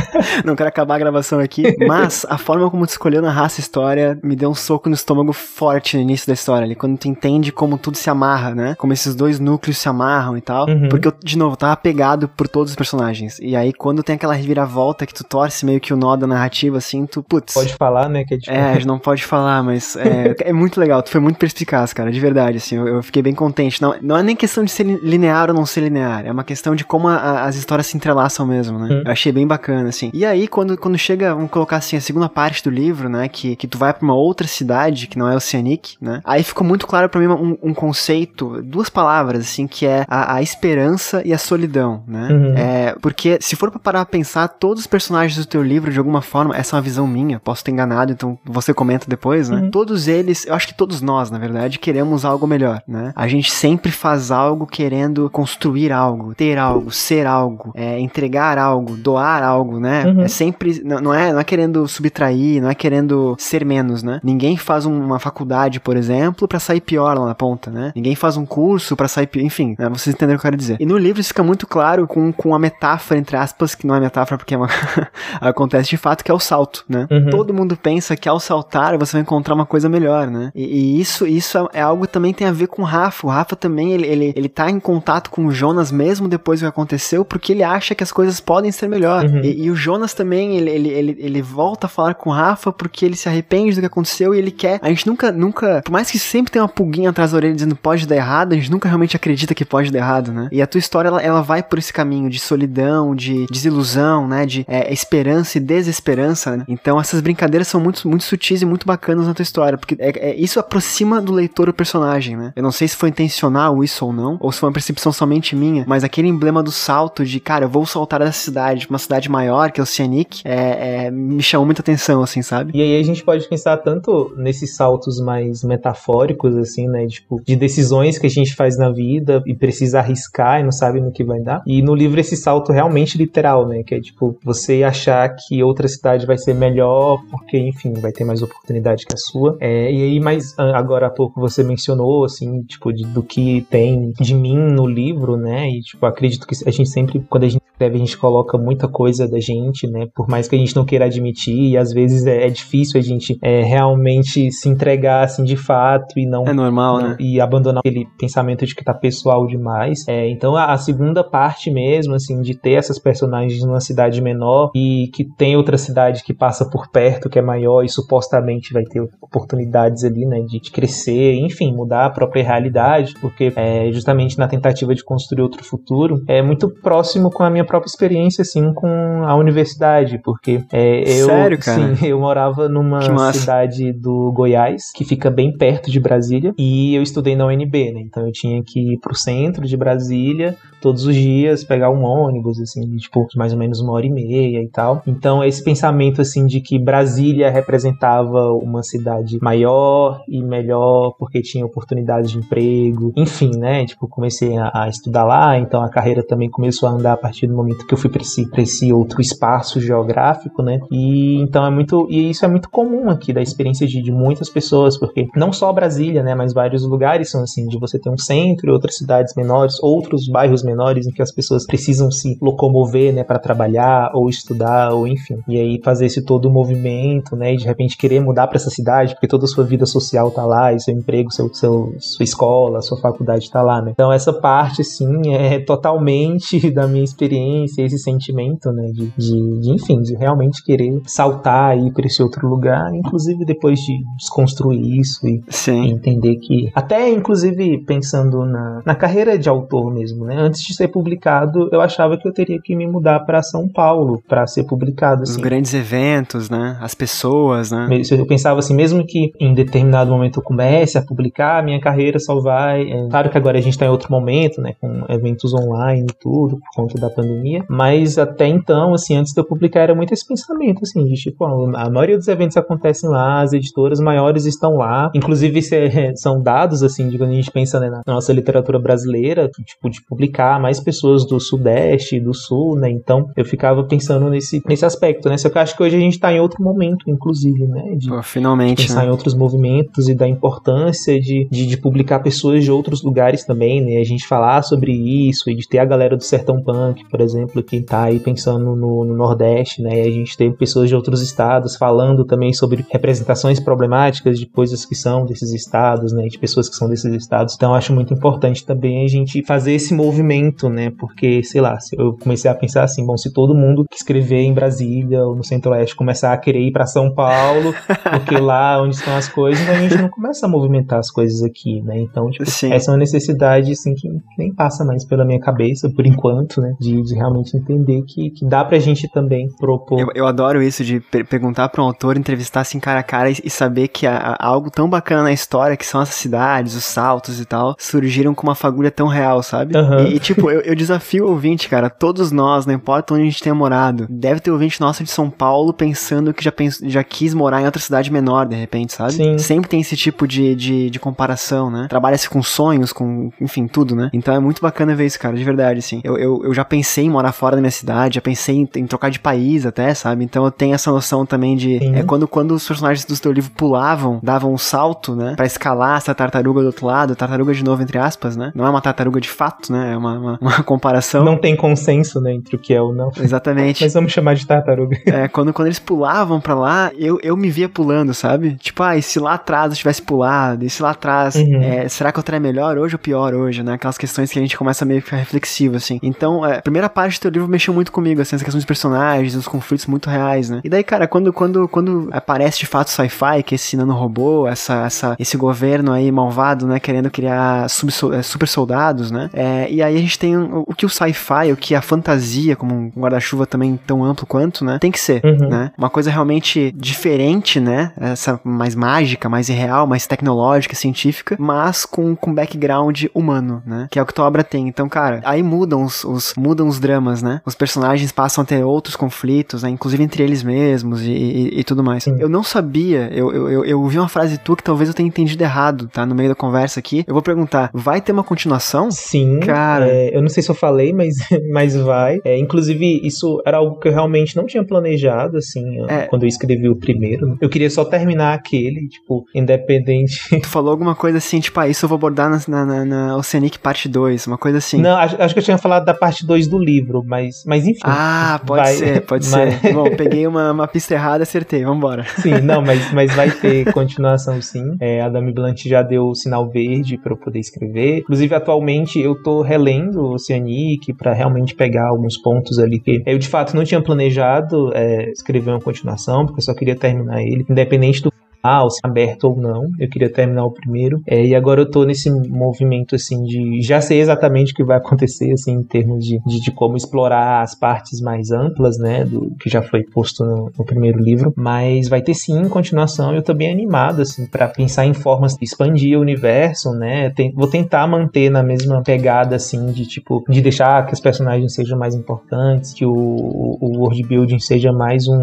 [0.45, 4.19] não quero acabar a gravação aqui, mas a forma como tu escolheu narrar essa história
[4.23, 7.53] me deu um soco no estômago forte no início da história ali quando tu entende
[7.53, 8.75] como tudo se amarra, né?
[8.77, 10.69] Como esses dois núcleos se amarram e tal.
[10.69, 10.89] Uhum.
[10.89, 13.39] Porque eu, de novo, tava pegado por todos os personagens.
[13.41, 16.79] E aí, quando tem aquela reviravolta que tu torce meio que o nó da narrativa,
[16.79, 17.55] assim, tu, putz.
[17.55, 18.25] Pode falar, né?
[18.25, 21.03] Que é, é, a gente não pode falar, mas é, é muito legal.
[21.03, 22.77] Tu foi muito perspicaz, cara, de verdade, assim.
[22.77, 23.81] Eu, eu, fiquei bem contente.
[23.81, 26.27] Não, não é nem questão de ser linear ou não ser linear.
[26.27, 28.95] É uma questão de como a, a, as histórias se entrelaçam mesmo, né?
[28.95, 29.03] Uhum.
[29.05, 30.11] Eu achei bem bacana, assim.
[30.13, 33.29] E aí, quando, quando chega, vamos colocar assim, a segunda parte do livro, né?
[33.29, 36.21] Que, que tu vai pra uma outra cidade, que não é Oceanic, né?
[36.25, 40.37] Aí ficou muito claro para mim um, um, conceito, duas palavras, assim, que é a,
[40.37, 42.29] a esperança e a solidão, né?
[42.31, 42.55] Uhum.
[42.57, 45.99] É, porque se for pra parar a pensar, todos os personagens do teu livro, de
[45.99, 49.63] alguma forma, essa é uma visão minha, posso ter enganado, então você comenta depois, né?
[49.63, 49.71] Uhum.
[49.71, 53.13] Todos eles, eu acho que todos nós, na verdade, queremos algo melhor, né?
[53.15, 58.97] A gente sempre faz algo querendo construir algo, ter algo, ser algo, é, entregar algo,
[58.97, 60.07] doar algo, né?
[60.07, 60.23] Uhum.
[60.23, 64.21] É sempre, não, não, é, não é querendo subtrair, não é querendo ser menos, né?
[64.23, 67.93] Ninguém faz uma faculdade, por exemplo, para sair pior lá na ponta, né?
[67.95, 69.89] Ninguém faz um curso para sair pior, enfim, né?
[69.89, 70.77] vocês entenderam o que eu quero dizer.
[70.81, 73.95] E no livro isso fica muito claro com, com a metáfora, entre aspas, que não
[73.95, 74.69] é metáfora porque é uma
[75.41, 77.07] acontece de fato, que é o salto, né?
[77.11, 77.31] Uhum.
[77.31, 80.51] Todo mundo pensa que ao saltar você vai encontrar uma coisa melhor, né?
[80.55, 83.27] E, e isso, isso é, é algo que também tem a ver com o Rafa.
[83.27, 86.65] O Rafa também, ele, ele, ele tá em contato com o Jonas mesmo depois do
[86.65, 89.25] que aconteceu, porque ele acha que as coisas podem ser melhor.
[89.25, 89.41] Uhum.
[89.43, 92.73] E, e, o Jonas também, ele, ele, ele, ele volta a falar com o Rafa
[92.73, 94.79] porque ele se arrepende do que aconteceu e ele quer.
[94.83, 97.77] A gente nunca, nunca, por mais que sempre tenha uma pulguinha atrás da orelha dizendo
[97.77, 100.49] pode dar errado, a gente nunca realmente acredita que pode dar errado, né?
[100.51, 104.45] E a tua história, ela, ela vai por esse caminho de solidão, de desilusão, né?
[104.45, 106.65] De é, esperança e desesperança, né?
[106.67, 110.31] Então essas brincadeiras são muito, muito sutis e muito bacanas na tua história, porque é,
[110.31, 112.53] é, isso aproxima do leitor o personagem, né?
[112.57, 115.55] Eu não sei se foi intencional isso ou não, ou se foi uma percepção somente
[115.55, 119.31] minha, mas aquele emblema do salto de, cara, eu vou saltar dessa cidade uma cidade
[119.31, 122.73] maior, que é o Oceanic, é, é, me chamou muita atenção, assim, sabe?
[122.75, 126.24] E aí a gente pode pensar tanto nesses saltos mais metafóricos,
[126.61, 127.07] assim, né?
[127.07, 131.01] Tipo, de decisões que a gente faz na vida e precisa arriscar e não sabe
[131.01, 131.63] no que vai dar.
[131.67, 133.83] E no livro esse salto realmente literal, né?
[133.83, 138.25] Que é tipo, você achar que outra cidade vai ser melhor porque, enfim, vai ter
[138.25, 139.57] mais oportunidade que a sua.
[139.61, 143.67] É, e aí, mais ah, agora há pouco você mencionou, assim, tipo, de, do que
[143.71, 145.69] tem de mim no livro, né?
[145.69, 148.89] E, tipo, acredito que a gente sempre, quando a gente escreve, a gente coloca muita
[148.89, 150.07] coisa da gente, né?
[150.15, 153.03] Por mais que a gente não queira admitir, e às vezes é, é difícil a
[153.03, 156.45] gente é, realmente se entregar, assim, de fato e não.
[156.47, 157.17] É normal, não, né?
[157.21, 160.07] E abandonar aquele pensamento de que tá pessoal demais.
[160.09, 164.71] É, então, a, a segunda parte mesmo, assim, de ter essas personagens numa cidade menor
[164.75, 168.85] e que tem outra cidade que passa por perto, que é maior e supostamente vai
[168.85, 174.49] ter oportunidades ali, né, de crescer, enfim, mudar a própria realidade, porque é, justamente na
[174.49, 179.23] tentativa de construir outro futuro, é muito próximo com a minha própria experiência, assim, com
[179.25, 181.97] a universidade, porque é, eu, Sério, cara?
[181.97, 187.03] Sim, eu morava numa cidade do Goiás, que fica bem perto de Brasília, e eu
[187.03, 191.17] estudei na UNB, né, então eu tinha que ir pro centro de Brasília todos os
[191.17, 194.69] dias, pegar um ônibus, assim, de, tipo, mais ou menos uma hora e meia e
[194.69, 195.03] tal.
[195.07, 201.65] Então, esse pensamento, assim, de que Brasília representava uma cidade maior e melhor porque tinha
[201.65, 203.87] oportunidades de emprego, enfim, né?
[203.87, 207.47] Tipo, comecei a, a estudar lá, então a carreira também começou a andar a partir
[207.47, 210.81] do momento que eu fui para esse, esse outro espaço geográfico, né?
[210.91, 214.51] E então é muito, e isso é muito comum aqui, da experiência de, de muitas
[214.51, 216.35] pessoas, porque não só Brasília, né?
[216.35, 220.63] Mas vários lugares são assim, de você ter um centro outras cidades menores, outros bairros
[220.63, 225.07] menores menores em que as pessoas precisam se locomover, né, para trabalhar ou estudar ou
[225.07, 225.39] enfim.
[225.49, 228.71] E aí fazer esse todo o movimento, né, e de repente querer mudar para essa
[228.71, 232.25] cidade porque toda a sua vida social tá lá, e seu emprego, seu, seu sua
[232.25, 233.93] escola, sua faculdade tá lá, né?
[233.93, 239.71] Então essa parte sim é totalmente da minha experiência, esse sentimento, né, de, de, de
[239.71, 245.27] enfim, de realmente querer saltar aí para esse outro lugar, inclusive depois de desconstruir isso
[245.27, 250.37] e, e entender que até inclusive pensando na, na carreira de autor mesmo, né?
[250.39, 254.23] Antes de ser publicado, eu achava que eu teria que me mudar para São Paulo
[254.29, 255.23] para ser publicado.
[255.23, 255.33] Assim.
[255.33, 256.77] Os grandes eventos, né?
[256.81, 257.89] As pessoas, né?
[258.11, 262.41] Eu pensava assim, mesmo que em determinado momento eu comece a publicar, minha carreira só
[262.41, 262.83] vai.
[262.83, 264.75] É, claro que agora a gente está em outro momento, né?
[264.81, 267.65] Com eventos online e tudo, por conta da pandemia.
[267.69, 271.45] Mas até então, assim, antes de eu publicar, era muito esse pensamento, assim, de tipo,
[271.45, 275.11] a maioria dos eventos acontecem lá, as editoras maiores estão lá.
[275.15, 279.49] Inclusive, é, são dados, assim, de quando a gente pensa né, na nossa literatura brasileira,
[279.49, 282.91] tipo, de publicar mais pessoas do Sudeste, do Sul, né?
[282.91, 285.37] Então eu ficava pensando nesse, nesse aspecto, né?
[285.37, 287.95] Só que eu acho que hoje a gente está em outro momento, inclusive, né?
[287.97, 288.87] De, Pô, finalmente.
[288.87, 289.09] Pensar né?
[289.09, 293.81] em outros movimentos e da importância de, de, de, publicar pessoas de outros lugares também,
[293.81, 293.99] né?
[293.99, 297.63] A gente falar sobre isso e de ter a galera do Sertão Punk, por exemplo,
[297.63, 300.05] que tá aí pensando no, no Nordeste, né?
[300.05, 304.85] E a gente tem pessoas de outros estados falando também sobre representações problemáticas de coisas
[304.85, 306.27] que são desses estados, né?
[306.27, 307.55] De pessoas que são desses estados.
[307.55, 310.34] Então, acho muito importante também a gente fazer esse movimento,
[310.69, 310.91] né?
[310.99, 314.55] Porque, sei lá, eu comecei a pensar assim, bom, se todo mundo que escrever em
[314.55, 317.75] Brasília ou no Centro-Oeste começar a querer ir para São Paulo,
[318.11, 321.83] porque lá onde estão as coisas, a gente não começa a movimentar as coisas aqui,
[321.83, 321.99] né?
[321.99, 322.73] Então, tipo, Sim.
[322.73, 326.75] essa é uma necessidade, assim, que nem passa mais pela minha cabeça, por enquanto, né?
[326.81, 330.01] De, de realmente entender que, que dá pra gente também propor.
[330.01, 333.31] Eu, eu adoro isso de per perguntar pra um autor, entrevistar assim cara a cara
[333.31, 336.75] e, e saber que há, há algo tão bacana na história, que são essas cidades,
[336.75, 339.77] os saltos e tal, surgiram com uma fagulha tão real, sabe?
[339.77, 340.07] Uhum.
[340.07, 343.43] E, tipo, eu, eu desafio o ouvinte, cara, todos nós, não importa onde a gente
[343.43, 347.35] tenha morado, deve ter ouvinte nosso de São Paulo pensando que já, pens já quis
[347.35, 349.13] morar em outra cidade menor, de repente, sabe?
[349.13, 349.39] Sim.
[349.39, 351.87] Sempre tem esse tipo de, de, de comparação, né?
[351.89, 354.11] Trabalha-se com sonhos, com, enfim, tudo, né?
[354.13, 356.01] Então é muito bacana ver isso, cara, de verdade, assim.
[356.03, 358.87] Eu, eu, eu já pensei em morar fora da minha cidade, já pensei em, em
[358.87, 360.25] trocar de país até, sabe?
[360.25, 361.77] Então eu tenho essa noção também de.
[361.95, 365.35] É quando, quando os personagens do teu livro pulavam, davam um salto, né?
[365.37, 368.53] Pra escalar essa tartaruga do outro lado, tartaruga de novo, entre aspas, né?
[368.55, 369.93] Não é uma tartaruga de fato, né?
[369.93, 371.25] É uma, uma, uma comparação.
[371.25, 373.11] Não tem consenso, né, entre o que é ou não.
[373.19, 373.83] Exatamente.
[373.83, 374.97] Mas vamos chamar de tartaruga.
[375.07, 378.57] É, quando, quando eles pulavam pra lá, eu, eu me via pulando, sabe?
[378.57, 381.63] Tipo, ah, e se lá atrás eu tivesse pulado, e se lá atrás, uhum.
[381.63, 383.75] é, será que eu teria melhor hoje ou pior hoje, né?
[383.75, 385.99] Aquelas questões que a gente começa a meio que ficar reflexivo, assim.
[386.03, 388.67] Então, é, a primeira parte do teu livro mexeu muito comigo, assim, essa questão dos
[388.67, 390.61] personagens, os conflitos muito reais, né?
[390.65, 394.85] E daí, cara, quando, quando, quando aparece de fato sci-fi, que é esse nano-robô, essa,
[394.85, 399.31] essa, esse governo aí malvado, né, querendo criar é, super soldados, né?
[399.33, 402.57] É, e aí a gente tem o, o que o sci-fi, o que a fantasia,
[402.57, 405.49] como um guarda-chuva também tão amplo quanto, né, tem que ser, uhum.
[405.49, 405.71] né?
[405.77, 407.93] Uma coisa realmente diferente, né?
[407.99, 413.89] Essa mais mágica, mais irreal, mais tecnológica, científica, mas com, com background humano, né?
[413.91, 414.69] Que é o que tua obra tem.
[414.69, 417.41] Então, cara, aí mudam os, os mudam os dramas, né?
[417.45, 419.71] Os personagens passam a ter outros conflitos, né?
[419.71, 422.05] Inclusive entre eles mesmos e, e, e tudo mais.
[422.05, 422.17] Sim.
[422.19, 425.07] Eu não sabia, eu, eu, eu, eu ouvi uma frase tua que talvez eu tenha
[425.07, 426.05] entendido errado, tá?
[426.05, 427.05] No meio da conversa aqui.
[427.07, 428.91] Eu vou perguntar, vai ter uma continuação?
[428.91, 429.41] Sim.
[429.41, 429.89] Cara.
[429.89, 431.15] É, eu não sei se eu falei, mas,
[431.53, 432.19] mas vai.
[432.25, 436.07] É, inclusive, isso era algo que eu realmente não tinha planejado, assim, é.
[436.07, 437.37] quando eu escrevi o primeiro.
[437.41, 440.19] Eu queria só terminar aquele, tipo, independente.
[440.45, 443.59] Tu falou alguma coisa assim, tipo, ah, isso eu vou abordar na, na, na Oceanic
[443.59, 444.81] parte 2, uma coisa assim.
[444.81, 447.81] Não, acho, acho, que eu tinha falado da parte 2 do livro, mas, mas enfim.
[447.83, 449.55] Ah, pode vai, ser, pode mas...
[449.61, 449.73] ser.
[449.73, 452.05] Bom, peguei uma, uma pista errada, acertei, vambora.
[452.19, 454.77] Sim, não, mas, mas vai ter continuação sim.
[454.81, 457.99] É, a Dami Blunt já deu o sinal verde para eu poder escrever.
[457.99, 463.19] Inclusive, atualmente eu tô relendo o Oceanic para realmente pegar alguns pontos ali que eu
[463.19, 467.45] de fato não tinha planejado é, escrever uma continuação, porque eu só queria terminar ele,
[467.49, 468.14] independente do
[468.45, 469.71] ah, se aberto ou não.
[469.81, 471.01] Eu queria terminar o primeiro.
[471.07, 474.77] É, e agora eu tô nesse movimento, assim, de já sei exatamente o que vai
[474.77, 479.35] acontecer, assim, em termos de, de, de como explorar as partes mais amplas, né, do
[479.41, 481.33] que já foi posto no, no primeiro livro.
[481.35, 483.15] Mas vai ter sim continuação.
[483.15, 487.09] Eu tô bem animado, assim, para pensar em formas de expandir o universo, né.
[487.11, 491.55] Tem, vou tentar manter na mesma pegada, assim, de tipo, de deixar que os personagens
[491.55, 495.17] sejam mais importantes, que o, o world building seja mais um,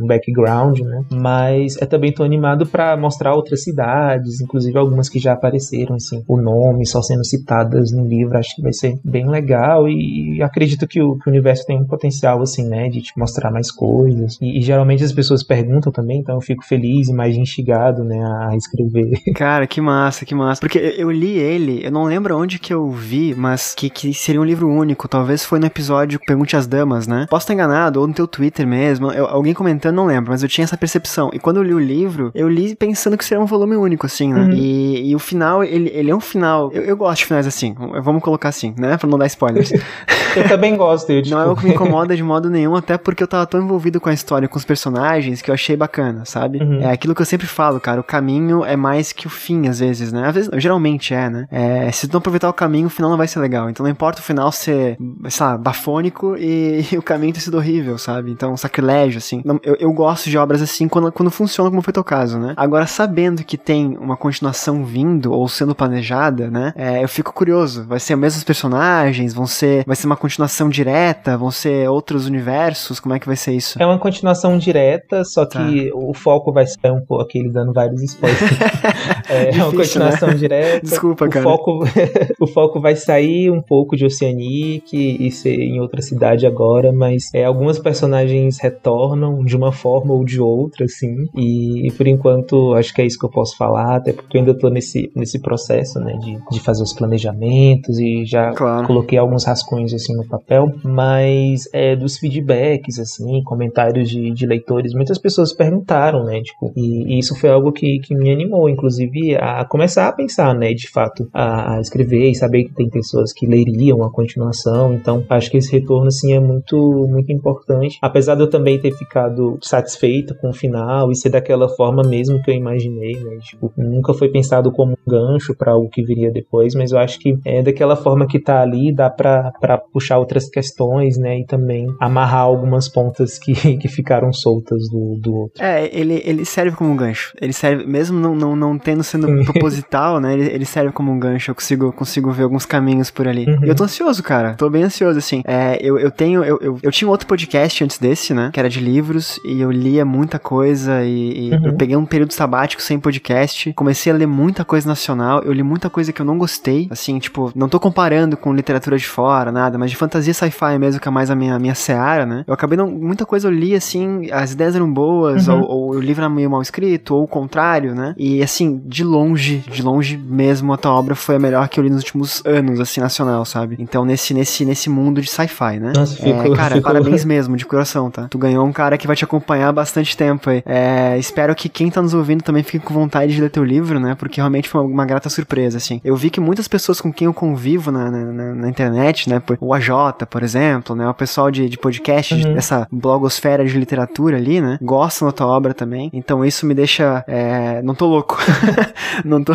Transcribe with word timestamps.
um 0.00 0.06
background, 0.06 0.80
né. 0.80 1.04
Mas 1.12 1.76
eu 1.80 1.86
também 1.86 2.12
tô 2.12 2.24
animado 2.24 2.55
para 2.64 2.96
mostrar 2.96 3.34
outras 3.34 3.64
cidades, 3.64 4.40
inclusive 4.40 4.78
algumas 4.78 5.08
que 5.08 5.18
já 5.18 5.32
apareceram, 5.32 5.96
assim, 5.96 6.22
o 6.28 6.40
nome 6.40 6.86
só 6.86 7.02
sendo 7.02 7.24
citadas 7.24 7.90
no 7.92 8.06
livro, 8.06 8.38
acho 8.38 8.54
que 8.54 8.62
vai 8.62 8.72
ser 8.72 8.98
bem 9.04 9.28
legal 9.28 9.88
e 9.88 10.40
acredito 10.42 10.86
que 10.86 11.02
o, 11.02 11.18
que 11.18 11.28
o 11.28 11.30
universo 11.30 11.66
tem 11.66 11.78
um 11.78 11.84
potencial, 11.84 12.40
assim, 12.40 12.66
né, 12.68 12.88
de 12.88 13.02
te 13.02 13.12
mostrar 13.16 13.50
mais 13.50 13.70
coisas. 13.70 14.38
E, 14.40 14.58
e, 14.58 14.62
geralmente 14.62 15.02
as 15.02 15.12
pessoas 15.12 15.42
perguntam 15.42 15.92
também, 15.92 16.20
então 16.20 16.36
eu 16.36 16.40
fico 16.40 16.64
feliz 16.64 17.08
e 17.08 17.12
mais 17.12 17.36
instigado, 17.36 18.04
né, 18.04 18.18
a 18.22 18.56
escrever. 18.56 19.20
Cara, 19.34 19.66
que 19.66 19.80
massa, 19.80 20.24
que 20.24 20.34
massa. 20.34 20.60
Porque 20.60 20.78
eu, 20.78 21.06
eu 21.06 21.10
li 21.10 21.38
ele, 21.38 21.84
eu 21.84 21.90
não 21.90 22.04
lembro 22.04 22.36
onde 22.36 22.58
que 22.58 22.72
eu 22.72 22.88
vi, 22.90 23.34
mas 23.34 23.74
que, 23.74 23.90
que 23.90 24.14
seria 24.14 24.40
um 24.40 24.44
livro 24.44 24.68
único, 24.68 25.08
talvez 25.08 25.44
foi 25.44 25.58
no 25.58 25.66
episódio 25.66 26.20
Pergunte 26.26 26.56
às 26.56 26.66
Damas, 26.66 27.06
né? 27.06 27.26
Posso 27.28 27.44
estar 27.44 27.54
enganado, 27.54 28.00
ou 28.00 28.06
no 28.06 28.14
teu 28.14 28.26
Twitter 28.26 28.66
mesmo, 28.66 29.10
eu, 29.12 29.26
alguém 29.26 29.54
comentando, 29.54 29.96
não 29.96 30.06
lembro, 30.06 30.30
mas 30.30 30.42
eu 30.42 30.48
tinha 30.48 30.64
essa 30.64 30.76
percepção. 30.76 31.30
E 31.32 31.38
quando 31.38 31.56
eu 31.56 31.62
li 31.62 31.74
o 31.74 31.78
livro, 31.78 32.30
eu 32.34 32.45
eu 32.46 32.50
li 32.50 32.74
pensando 32.74 33.16
que 33.16 33.24
seria 33.24 33.42
um 33.42 33.46
volume 33.46 33.76
único, 33.76 34.06
assim, 34.06 34.32
né? 34.32 34.40
Uhum. 34.40 34.52
E, 34.52 35.10
e, 35.10 35.16
o 35.16 35.18
final, 35.18 35.62
ele, 35.62 35.90
ele 35.92 36.10
é 36.10 36.14
um 36.14 36.20
final. 36.20 36.70
Eu, 36.72 36.82
eu 36.82 36.96
gosto 36.96 37.18
de 37.18 37.26
finais 37.26 37.46
assim, 37.46 37.74
vamos 38.02 38.22
colocar 38.22 38.48
assim, 38.48 38.74
né? 38.78 38.96
Pra 38.96 39.08
não 39.08 39.18
dar 39.18 39.26
spoilers. 39.26 39.72
eu 40.36 40.48
também 40.48 40.76
gosto, 40.76 41.10
eu, 41.10 41.22
tipo... 41.22 41.34
Não 41.34 41.42
é 41.42 41.46
o 41.46 41.56
que 41.56 41.64
me 41.64 41.72
incomoda 41.72 42.16
de 42.16 42.22
modo 42.22 42.48
nenhum, 42.48 42.74
até 42.74 42.96
porque 42.96 43.22
eu 43.22 43.28
tava 43.28 43.46
tão 43.46 43.60
envolvido 43.60 44.00
com 44.00 44.08
a 44.08 44.12
história, 44.14 44.48
com 44.48 44.56
os 44.56 44.64
personagens, 44.64 45.42
que 45.42 45.50
eu 45.50 45.54
achei 45.54 45.76
bacana, 45.76 46.24
sabe? 46.24 46.58
Uhum. 46.58 46.80
É 46.80 46.92
aquilo 46.92 47.14
que 47.14 47.22
eu 47.22 47.26
sempre 47.26 47.46
falo, 47.46 47.80
cara, 47.80 48.00
o 48.00 48.04
caminho 48.04 48.64
é 48.64 48.76
mais 48.76 49.12
que 49.12 49.26
o 49.26 49.30
fim, 49.30 49.68
às 49.68 49.80
vezes, 49.80 50.12
né? 50.12 50.28
Às 50.28 50.34
vezes, 50.34 50.50
geralmente 50.54 51.14
é, 51.14 51.28
né? 51.28 51.46
É, 51.50 51.90
se 51.92 52.06
tu 52.08 52.12
não 52.12 52.18
aproveitar 52.18 52.48
o 52.48 52.52
caminho, 52.52 52.86
o 52.86 52.90
final 52.90 53.10
não 53.10 53.18
vai 53.18 53.28
ser 53.28 53.40
legal. 53.40 53.68
Então 53.70 53.84
não 53.84 53.90
importa 53.90 54.20
o 54.20 54.24
final 54.24 54.50
ser, 54.52 54.96
sei 55.28 55.46
lá, 55.46 55.58
bafônico 55.58 56.36
e, 56.36 56.86
e 56.92 56.98
o 56.98 57.02
caminho 57.02 57.32
ter 57.32 57.40
sido 57.40 57.56
horrível, 57.56 57.98
sabe? 57.98 58.30
Então, 58.30 58.56
sacrilégio, 58.56 59.18
assim. 59.18 59.42
Eu, 59.62 59.76
eu 59.76 59.92
gosto 59.92 60.30
de 60.30 60.38
obras 60.38 60.62
assim 60.62 60.88
quando, 60.88 61.10
quando 61.12 61.30
funciona 61.30 61.70
como 61.70 61.82
foi 61.82 61.92
teu 61.92 62.04
caso, 62.04 62.35
né? 62.38 62.54
Agora, 62.56 62.86
sabendo 62.86 63.44
que 63.44 63.56
tem 63.56 63.96
uma 63.98 64.16
continuação 64.16 64.84
vindo 64.84 65.32
ou 65.32 65.48
sendo 65.48 65.74
planejada, 65.74 66.50
né? 66.50 66.72
É, 66.76 67.02
eu 67.02 67.08
fico 67.08 67.32
curioso. 67.32 67.84
Vai 67.86 68.00
ser 68.00 68.14
os 68.14 68.20
mesmos 68.20 68.44
personagens? 68.44 69.34
Vão 69.34 69.46
ser. 69.46 69.84
Vai 69.86 69.96
ser 69.96 70.06
uma 70.06 70.16
continuação 70.16 70.68
direta? 70.68 71.36
Vão 71.36 71.50
ser 71.50 71.88
outros 71.88 72.26
universos? 72.26 73.00
Como 73.00 73.14
é 73.14 73.18
que 73.18 73.26
vai 73.26 73.36
ser 73.36 73.52
isso? 73.52 73.80
É 73.80 73.86
uma 73.86 73.98
continuação 73.98 74.58
direta, 74.58 75.24
só 75.24 75.44
que 75.44 75.90
tá. 75.90 75.96
o 75.96 76.14
foco 76.14 76.52
vai 76.52 76.66
ser 76.66 76.90
um 76.92 77.04
pouco 77.04 77.22
aquele 77.22 77.50
dando 77.50 77.72
vários 77.72 78.02
spoilers. 78.02 78.40
é, 79.28 79.46
Difícil, 79.46 79.64
uma 79.64 79.72
continuação 79.72 80.28
né? 80.28 80.34
direta. 80.34 80.86
Desculpa, 80.86 81.24
o 81.26 81.30
cara. 81.30 81.44
Foco, 81.44 81.84
o 82.40 82.46
foco 82.46 82.80
vai 82.80 82.96
sair 82.96 83.50
um 83.50 83.62
pouco 83.62 83.96
de 83.96 84.04
Oceanic 84.04 84.86
e 84.94 85.30
ser 85.30 85.54
em 85.54 85.80
outra 85.80 86.02
cidade 86.02 86.46
agora, 86.46 86.92
mas 86.92 87.30
é, 87.34 87.44
algumas 87.44 87.78
personagens 87.78 88.58
retornam 88.60 89.44
de 89.44 89.56
uma 89.56 89.72
forma 89.72 90.12
ou 90.12 90.24
de 90.24 90.40
outra, 90.40 90.84
assim. 90.84 91.26
E 91.36 91.92
por 91.96 92.06
enquanto 92.16 92.74
acho 92.74 92.94
que 92.94 93.02
é 93.02 93.06
isso 93.06 93.18
que 93.18 93.26
eu 93.26 93.30
posso 93.30 93.56
falar, 93.56 93.96
até 93.96 94.12
porque 94.12 94.36
eu 94.36 94.40
ainda 94.40 94.54
tô 94.54 94.68
nesse, 94.68 95.10
nesse 95.14 95.38
processo, 95.40 96.00
né, 96.00 96.14
de, 96.14 96.38
de 96.50 96.60
fazer 96.60 96.82
os 96.82 96.92
planejamentos 96.92 97.98
e 97.98 98.24
já 98.24 98.52
claro. 98.52 98.86
coloquei 98.86 99.18
alguns 99.18 99.44
rascunhos, 99.44 99.92
assim, 99.92 100.06
assim 100.06 100.16
no 100.16 100.26
papel, 100.26 100.72
mas 100.82 101.68
é, 101.72 101.96
dos 101.96 102.16
feedbacks, 102.16 102.98
assim, 102.98 103.42
comentários 103.42 104.08
de, 104.08 104.30
de 104.30 104.46
leitores, 104.46 104.94
muitas 104.94 105.18
pessoas 105.18 105.52
perguntaram, 105.52 106.24
né, 106.24 106.40
tipo, 106.40 106.72
e, 106.76 107.14
e, 107.14 107.18
isso 107.18 107.38
foi 107.38 107.50
algo 107.50 107.72
que, 107.72 107.98
que 108.00 108.14
me 108.14 108.30
animou, 108.30 108.68
inclusive, 108.68 109.36
a 109.36 109.64
começar 109.64 110.08
a 110.08 110.12
pensar, 110.12 110.54
né, 110.54 110.72
de 110.72 110.88
fato, 110.88 111.28
a, 111.32 111.76
a 111.76 111.80
escrever 111.80 112.30
e 112.30 112.34
saber 112.34 112.64
que 112.64 112.74
tem 112.74 112.88
pessoas 112.88 113.32
que 113.32 113.46
leriam 113.46 114.02
a 114.04 114.10
continuação, 114.10 114.94
então 114.94 115.24
acho 115.28 115.50
que 115.50 115.56
esse 115.56 115.72
retorno, 115.72 116.06
assim, 116.06 116.32
é 116.32 116.40
muito, 116.40 116.76
muito 117.08 117.32
importante, 117.32 117.98
apesar 118.00 118.34
de 118.36 118.42
eu 118.42 118.50
também 118.50 118.80
ter 118.80 118.92
ficado 118.92 119.58
satisfeito 119.60 120.34
com 120.36 120.50
o 120.50 120.54
final 120.54 121.10
e 121.10 121.16
ser 121.16 121.30
daquela 121.30 121.68
forma 121.68 122.02
mesmo 122.08 122.42
que 122.42 122.50
eu 122.50 122.54
imaginei, 122.54 123.14
né, 123.14 123.38
tipo, 123.40 123.72
nunca 123.76 124.14
foi 124.14 124.28
pensado 124.28 124.70
como 124.72 124.92
um 124.92 125.10
gancho 125.10 125.54
para 125.54 125.72
algo 125.72 125.88
que 125.88 126.02
viria 126.02 126.30
depois, 126.30 126.74
mas 126.74 126.92
eu 126.92 126.98
acho 126.98 127.18
que 127.18 127.38
é 127.44 127.62
daquela 127.62 127.96
forma 127.96 128.26
que 128.26 128.38
tá 128.38 128.60
ali, 128.60 128.94
dá 128.94 129.10
para 129.10 129.78
puxar 129.92 130.18
outras 130.18 130.48
questões, 130.48 131.16
né, 131.18 131.40
e 131.40 131.46
também 131.46 131.86
amarrar 132.00 132.42
algumas 132.42 132.88
pontas 132.88 133.38
que, 133.38 133.52
que 133.78 133.88
ficaram 133.88 134.32
soltas 134.32 134.88
do, 134.90 135.18
do 135.20 135.34
outro. 135.34 135.62
É, 135.62 135.88
ele, 135.96 136.22
ele 136.24 136.44
serve 136.44 136.76
como 136.76 136.90
um 136.90 136.96
gancho. 136.96 137.32
Ele 137.40 137.52
serve, 137.52 137.86
mesmo 137.86 138.18
não, 138.18 138.34
não, 138.34 138.56
não 138.56 138.78
tendo 138.78 139.02
sendo 139.02 139.26
proposital, 139.44 140.20
né, 140.20 140.34
ele, 140.34 140.46
ele 140.46 140.64
serve 140.64 140.92
como 140.92 141.10
um 141.10 141.18
gancho. 141.18 141.50
Eu 141.50 141.54
consigo, 141.54 141.92
consigo 141.92 142.30
ver 142.30 142.44
alguns 142.44 142.66
caminhos 142.66 143.10
por 143.10 143.26
ali. 143.26 143.46
Uhum. 143.46 143.64
E 143.64 143.68
eu 143.68 143.74
tô 143.74 143.84
ansioso, 143.84 144.22
cara. 144.22 144.54
Tô 144.54 144.68
bem 144.68 144.84
ansioso, 144.84 145.18
assim. 145.18 145.42
É, 145.44 145.78
eu, 145.80 145.98
eu 145.98 146.10
tenho, 146.10 146.44
eu, 146.44 146.58
eu, 146.60 146.78
eu, 146.82 146.90
tinha 146.90 147.08
um 147.08 147.10
outro 147.10 147.26
podcast 147.26 147.82
antes 147.82 147.98
desse, 147.98 148.34
né, 148.34 148.50
que 148.52 148.60
era 148.60 148.68
de 148.68 148.80
livros, 148.80 149.40
e 149.44 149.60
eu 149.60 149.70
lia 149.70 150.04
muita 150.04 150.38
coisa, 150.38 151.04
e, 151.04 151.48
e 151.48 151.54
uhum. 151.54 151.66
eu 151.66 151.76
peguei 151.76 151.95
um 151.96 152.06
período 152.06 152.32
sabático 152.32 152.82
sem 152.82 152.98
podcast, 152.98 153.72
comecei 153.74 154.12
a 154.12 154.16
ler 154.16 154.26
muita 154.26 154.64
coisa 154.64 154.86
nacional, 154.86 155.42
eu 155.42 155.52
li 155.52 155.62
muita 155.62 155.90
coisa 155.90 156.12
que 156.12 156.20
eu 156.20 156.26
não 156.26 156.38
gostei, 156.38 156.88
assim, 156.90 157.18
tipo, 157.18 157.52
não 157.54 157.68
tô 157.68 157.78
comparando 157.78 158.36
com 158.36 158.54
literatura 158.54 158.96
de 158.96 159.06
fora, 159.06 159.50
nada, 159.52 159.78
mas 159.78 159.90
de 159.90 159.96
fantasia 159.96 160.34
sci-fi 160.34 160.78
mesmo, 160.78 161.00
que 161.00 161.08
é 161.08 161.10
mais 161.10 161.30
a 161.30 161.34
minha, 161.34 161.58
minha 161.58 161.74
seara, 161.74 162.26
né? 162.26 162.44
Eu 162.46 162.54
acabei 162.54 162.76
não. 162.76 162.90
Muita 162.90 163.24
coisa 163.24 163.48
eu 163.48 163.52
li 163.52 163.74
assim, 163.74 164.30
as 164.30 164.52
ideias 164.52 164.74
eram 164.74 164.92
boas, 164.92 165.48
uhum. 165.48 165.60
ou, 165.60 165.70
ou, 165.70 165.90
o 165.90 166.00
livro 166.00 166.22
era 166.22 166.30
meio 166.30 166.50
mal 166.50 166.62
escrito, 166.62 167.14
ou 167.14 167.24
o 167.24 167.28
contrário, 167.28 167.94
né? 167.94 168.14
E 168.16 168.42
assim, 168.42 168.80
de 168.84 169.04
longe, 169.04 169.58
de 169.70 169.82
longe 169.82 170.16
mesmo, 170.16 170.72
a 170.72 170.76
tua 170.76 170.92
obra 170.92 171.14
foi 171.14 171.36
a 171.36 171.38
melhor 171.38 171.68
que 171.68 171.78
eu 171.78 171.84
li 171.84 171.90
nos 171.90 171.98
últimos 171.98 172.42
anos, 172.44 172.80
assim, 172.80 173.00
nacional, 173.00 173.44
sabe? 173.44 173.76
Então, 173.78 174.04
nesse, 174.04 174.34
nesse, 174.34 174.64
nesse 174.64 174.88
mundo 174.88 175.20
de 175.20 175.30
sci-fi, 175.30 175.78
né? 175.78 175.92
Nossa, 175.94 176.28
é, 176.28 176.56
cara, 176.56 176.80
parabéns 176.80 177.24
mesmo, 177.24 177.56
de 177.56 177.64
coração, 177.64 178.10
tá? 178.10 178.28
Tu 178.28 178.38
ganhou 178.38 178.64
um 178.64 178.72
cara 178.72 178.98
que 178.98 179.06
vai 179.06 179.16
te 179.16 179.24
acompanhar 179.24 179.72
bastante 179.72 180.16
tempo 180.16 180.50
aí. 180.50 180.62
É, 180.64 181.18
espero 181.18 181.54
que 181.54 181.68
quem 181.68 181.85
tá 181.90 182.02
nos 182.02 182.14
ouvindo 182.14 182.42
também 182.42 182.62
fique 182.62 182.84
com 182.84 182.94
vontade 182.94 183.34
de 183.34 183.40
ler 183.40 183.50
teu 183.50 183.64
livro, 183.64 183.98
né? 183.98 184.14
Porque 184.14 184.40
realmente 184.40 184.68
foi 184.68 184.80
uma, 184.80 185.04
grata 185.04 185.28
surpresa, 185.28 185.78
assim. 185.78 186.00
Eu 186.04 186.16
vi 186.16 186.30
que 186.30 186.40
muitas 186.40 186.68
pessoas 186.68 187.00
com 187.00 187.12
quem 187.12 187.26
eu 187.26 187.34
convivo 187.34 187.90
na, 187.90 188.10
na, 188.10 188.54
na 188.54 188.68
internet, 188.68 189.28
né? 189.28 189.42
O 189.60 189.72
AJ, 189.72 189.88
por 190.28 190.42
exemplo, 190.42 190.96
né? 190.96 191.08
O 191.08 191.14
pessoal 191.14 191.50
de, 191.50 191.68
de 191.68 191.78
podcast, 191.78 192.34
uhum. 192.34 192.54
dessa 192.54 192.86
blogosfera 192.90 193.64
de 193.64 193.78
literatura 193.78 194.36
ali, 194.36 194.60
né? 194.60 194.78
Gostam 194.82 195.28
da 195.28 195.32
tua 195.32 195.46
obra 195.46 195.74
também. 195.74 196.10
Então 196.12 196.44
isso 196.44 196.66
me 196.66 196.74
deixa. 196.74 197.24
É... 197.26 197.82
Não 197.82 197.94
tô 197.94 198.06
louco. 198.06 198.38
não 199.24 199.42
tô. 199.42 199.52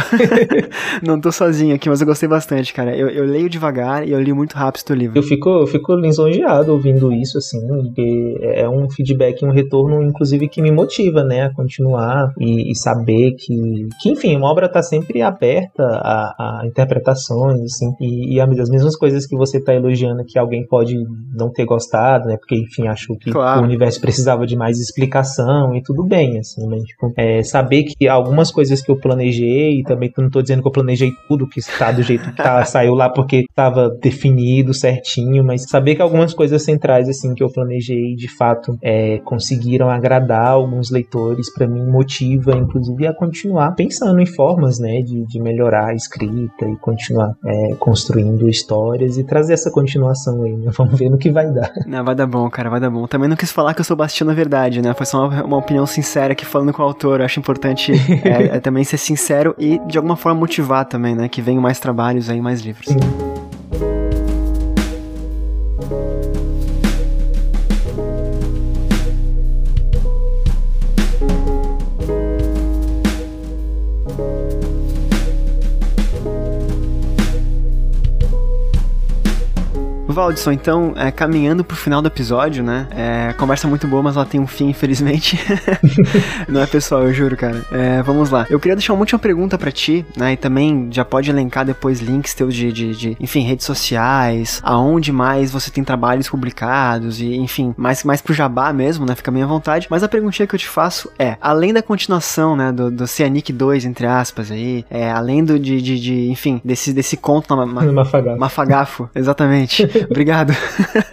não 1.02 1.20
tô 1.20 1.32
sozinho 1.32 1.76
aqui, 1.76 1.90
mas 1.90 2.02
eu 2.02 2.08
gostei 2.08 2.28
bastante, 2.28 2.74
cara. 2.74 2.96
Eu, 2.96 3.10
eu 3.10 3.26
leio 3.26 3.50
devagar 3.50 4.08
e 4.08 4.12
eu 4.12 4.22
li 4.22 4.34
muito 4.34 4.54
rápido 4.54 4.82
o 4.82 4.86
teu 4.86 4.96
livro. 4.96 5.18
Eu 5.18 5.24
fico, 5.24 5.50
eu 5.50 5.68
fico 5.68 5.94
lisonjeado 5.96 6.72
ouvindo 6.72 7.12
isso, 7.12 7.38
assim, 7.38 7.66
porque 7.68 8.38
é 8.42 8.68
um 8.68 8.90
feedback, 8.90 9.44
um 9.46 9.52
retorno, 9.52 10.02
inclusive, 10.04 10.48
que 10.48 10.62
me 10.62 10.72
motiva, 10.72 11.24
né? 11.24 11.44
A 11.46 11.54
continuar 11.54 12.21
e, 12.40 12.72
e 12.72 12.76
saber 12.76 13.34
que, 13.34 13.88
que, 14.02 14.10
enfim, 14.10 14.36
uma 14.36 14.52
obra 14.52 14.70
tá 14.70 14.82
sempre 14.82 15.22
aberta 15.22 15.84
a, 15.84 16.62
a 16.62 16.68
interpretações, 16.68 17.62
assim, 17.62 17.92
e, 18.00 18.36
e 18.36 18.42
as 18.42 18.70
mesmas 18.70 18.96
coisas 18.96 19.26
que 19.26 19.36
você 19.36 19.62
tá 19.62 19.74
elogiando 19.74 20.24
que 20.26 20.38
alguém 20.38 20.66
pode 20.66 20.96
não 21.34 21.52
ter 21.52 21.66
gostado, 21.66 22.28
né? 22.28 22.38
Porque, 22.38 22.56
enfim, 22.56 22.88
achou 22.88 23.18
que 23.18 23.32
claro. 23.32 23.62
o 23.62 23.64
universo 23.64 24.00
precisava 24.00 24.46
de 24.46 24.56
mais 24.56 24.80
explicação 24.80 25.76
e 25.76 25.82
tudo 25.82 26.04
bem, 26.04 26.40
assim, 26.40 26.68
né? 26.68 26.78
Tipo, 26.78 27.14
é, 27.18 27.44
saber 27.44 27.84
que 27.84 28.08
algumas 28.08 28.52
coisas 28.52 28.82
que 28.82 28.92
eu 28.92 28.98
planejei, 28.98 29.84
também 29.84 30.12
não 30.18 30.30
tô 30.30 30.42
dizendo 30.42 30.62
que 30.62 30.68
eu 30.68 30.72
planejei 30.72 31.12
tudo 31.28 31.48
que 31.48 31.60
está 31.60 31.92
do 31.92 32.04
jeito 32.04 32.30
que 32.32 32.36
tá, 32.36 32.64
saiu 32.66 32.94
lá 32.94 33.10
porque 33.10 33.46
estava 33.50 33.90
definido 33.90 34.74
certinho, 34.74 35.44
mas 35.44 35.64
saber 35.64 35.96
que 35.96 36.02
algumas 36.02 36.34
coisas 36.34 36.64
centrais, 36.64 37.08
assim, 37.10 37.34
que 37.34 37.44
eu 37.44 37.52
planejei, 37.52 38.16
de 38.16 38.28
fato, 38.28 38.78
é, 38.82 39.20
conseguiram 39.20 39.90
agradar 39.90 40.48
alguns 40.48 40.92
leitores, 40.92 41.52
para 41.54 41.68
mim 41.68 41.86
inclusive, 42.20 43.08
a 43.08 43.14
continuar 43.14 43.72
pensando 43.72 44.20
em 44.20 44.26
formas, 44.26 44.80
né, 44.80 45.02
de, 45.02 45.26
de 45.26 45.42
melhorar 45.42 45.88
a 45.88 45.94
escrita 45.94 46.66
e 46.66 46.76
continuar 46.78 47.34
é, 47.46 47.76
construindo 47.76 48.50
histórias 48.50 49.18
e 49.18 49.24
trazer 49.24 49.54
essa 49.54 49.72
continuação 49.72 50.44
aí, 50.44 50.56
né? 50.56 50.72
Vamos 50.78 50.98
ver 50.98 51.10
no 51.10 51.18
que 51.18 51.30
vai 51.30 51.52
dar. 51.52 51.72
Não, 51.86 52.04
vai 52.04 52.16
dar 52.16 52.28
bom, 52.28 52.50
cara, 52.50 52.70
vai 52.70 52.80
dar 52.80 52.90
bom. 52.90 53.08
Também 53.08 53.30
não 53.30 53.36
quis 53.36 53.52
falar 53.52 53.74
que 53.74 53.82
eu 53.82 53.86
sou 53.86 53.96
Bastião 53.96 54.28
na 54.28 54.34
verdade, 54.34 54.82
né? 54.82 54.94
Foi 54.94 55.06
só 55.06 55.28
uma, 55.28 55.44
uma 55.44 55.58
opinião 55.58 55.86
sincera 55.86 56.34
aqui 56.34 56.46
falando 56.46 56.74
com 56.74 56.82
o 56.82 56.86
autor. 56.86 57.20
Eu 57.20 57.26
acho 57.26 57.40
importante 57.40 57.92
é, 58.24 58.58
é, 58.58 58.60
também 58.60 58.84
ser 58.84 58.98
sincero 58.98 59.56
e 59.58 59.80
de 59.88 59.98
alguma 59.98 60.16
forma 60.16 60.40
motivar 60.40 60.86
também, 60.86 61.16
né? 61.16 61.30
Que 61.30 61.42
venham 61.42 61.62
mais 61.62 61.80
trabalhos 61.80 62.30
aí, 62.30 62.42
mais 62.42 62.62
livros. 62.62 62.88
Sim. 62.88 63.41
Valdson, 80.12 80.52
então, 80.52 80.94
é, 80.96 81.12
caminhando 81.12 81.64
pro 81.64 81.76
final 81.76 82.02
do 82.02 82.08
episódio, 82.08 82.64
né? 82.64 82.88
É, 82.92 83.34
conversa 83.34 83.68
muito 83.68 83.88
boa, 83.88 84.02
mas 84.02 84.16
ela 84.16 84.26
tem 84.26 84.40
um 84.40 84.48
fim, 84.48 84.70
infelizmente. 84.70 85.40
Não 86.48 86.62
é 86.62 86.66
pessoal, 86.66 87.04
eu 87.04 87.14
juro, 87.14 87.38
cara. 87.38 87.64
É, 87.72 88.02
vamos 88.02 88.30
lá. 88.30 88.46
Eu 88.50 88.60
queria 88.60 88.76
deixar 88.76 88.94
uma 88.94 89.02
última 89.02 89.20
pergunta 89.20 89.58
para 89.58 89.72
ti, 89.72 90.06
né? 90.16 90.34
E 90.34 90.38
também 90.38 90.90
já 90.92 91.06
pode 91.06 91.30
elencar 91.30 91.66
depois 91.66 92.00
links 92.00 92.34
teus 92.34 92.54
de, 92.56 92.72
de, 92.72 92.96
de, 92.96 93.18
enfim, 93.20 93.42
redes 93.42 93.66
sociais, 93.66 94.62
aonde 94.64 95.12
mais 95.12 95.52
você 95.52 95.70
tem 95.70 95.84
trabalhos 95.84 96.30
publicados 96.30 97.22
e, 97.22 97.36
enfim, 97.36 97.74
mais, 97.78 98.04
mais 98.04 98.22
pro 98.22 98.34
jabá 98.34 98.74
mesmo, 98.74 99.06
né? 99.06 99.16
Fica 99.16 99.32
bem 99.32 99.44
à 99.44 99.48
vontade. 99.48 99.88
Mas 99.90 100.04
a 100.04 100.08
perguntinha 100.08 100.48
que 100.48 100.56
eu 100.56 100.60
te 100.60 100.68
faço 100.68 101.12
é, 101.18 101.38
além 101.42 101.74
da 101.74 101.82
continuação, 101.82 102.56
né, 102.56 102.72
do, 102.72 102.90
do 102.90 103.08
Cianic 103.08 103.52
2, 103.54 103.86
entre 103.86 104.08
aspas, 104.08 104.52
aí, 104.52 104.86
é, 104.90 105.12
além 105.12 105.44
do, 105.44 105.60
de, 105.60 105.82
de, 105.82 106.00
de, 106.00 106.30
enfim, 106.30 106.62
desse, 106.64 106.94
desse 106.94 107.18
conto 107.18 107.56
na, 107.56 107.66
ma, 107.66 107.84
Mafagafo. 107.92 108.40
Mafagafo, 108.40 109.10
exatamente. 109.14 109.88
Obrigado. 110.10 110.54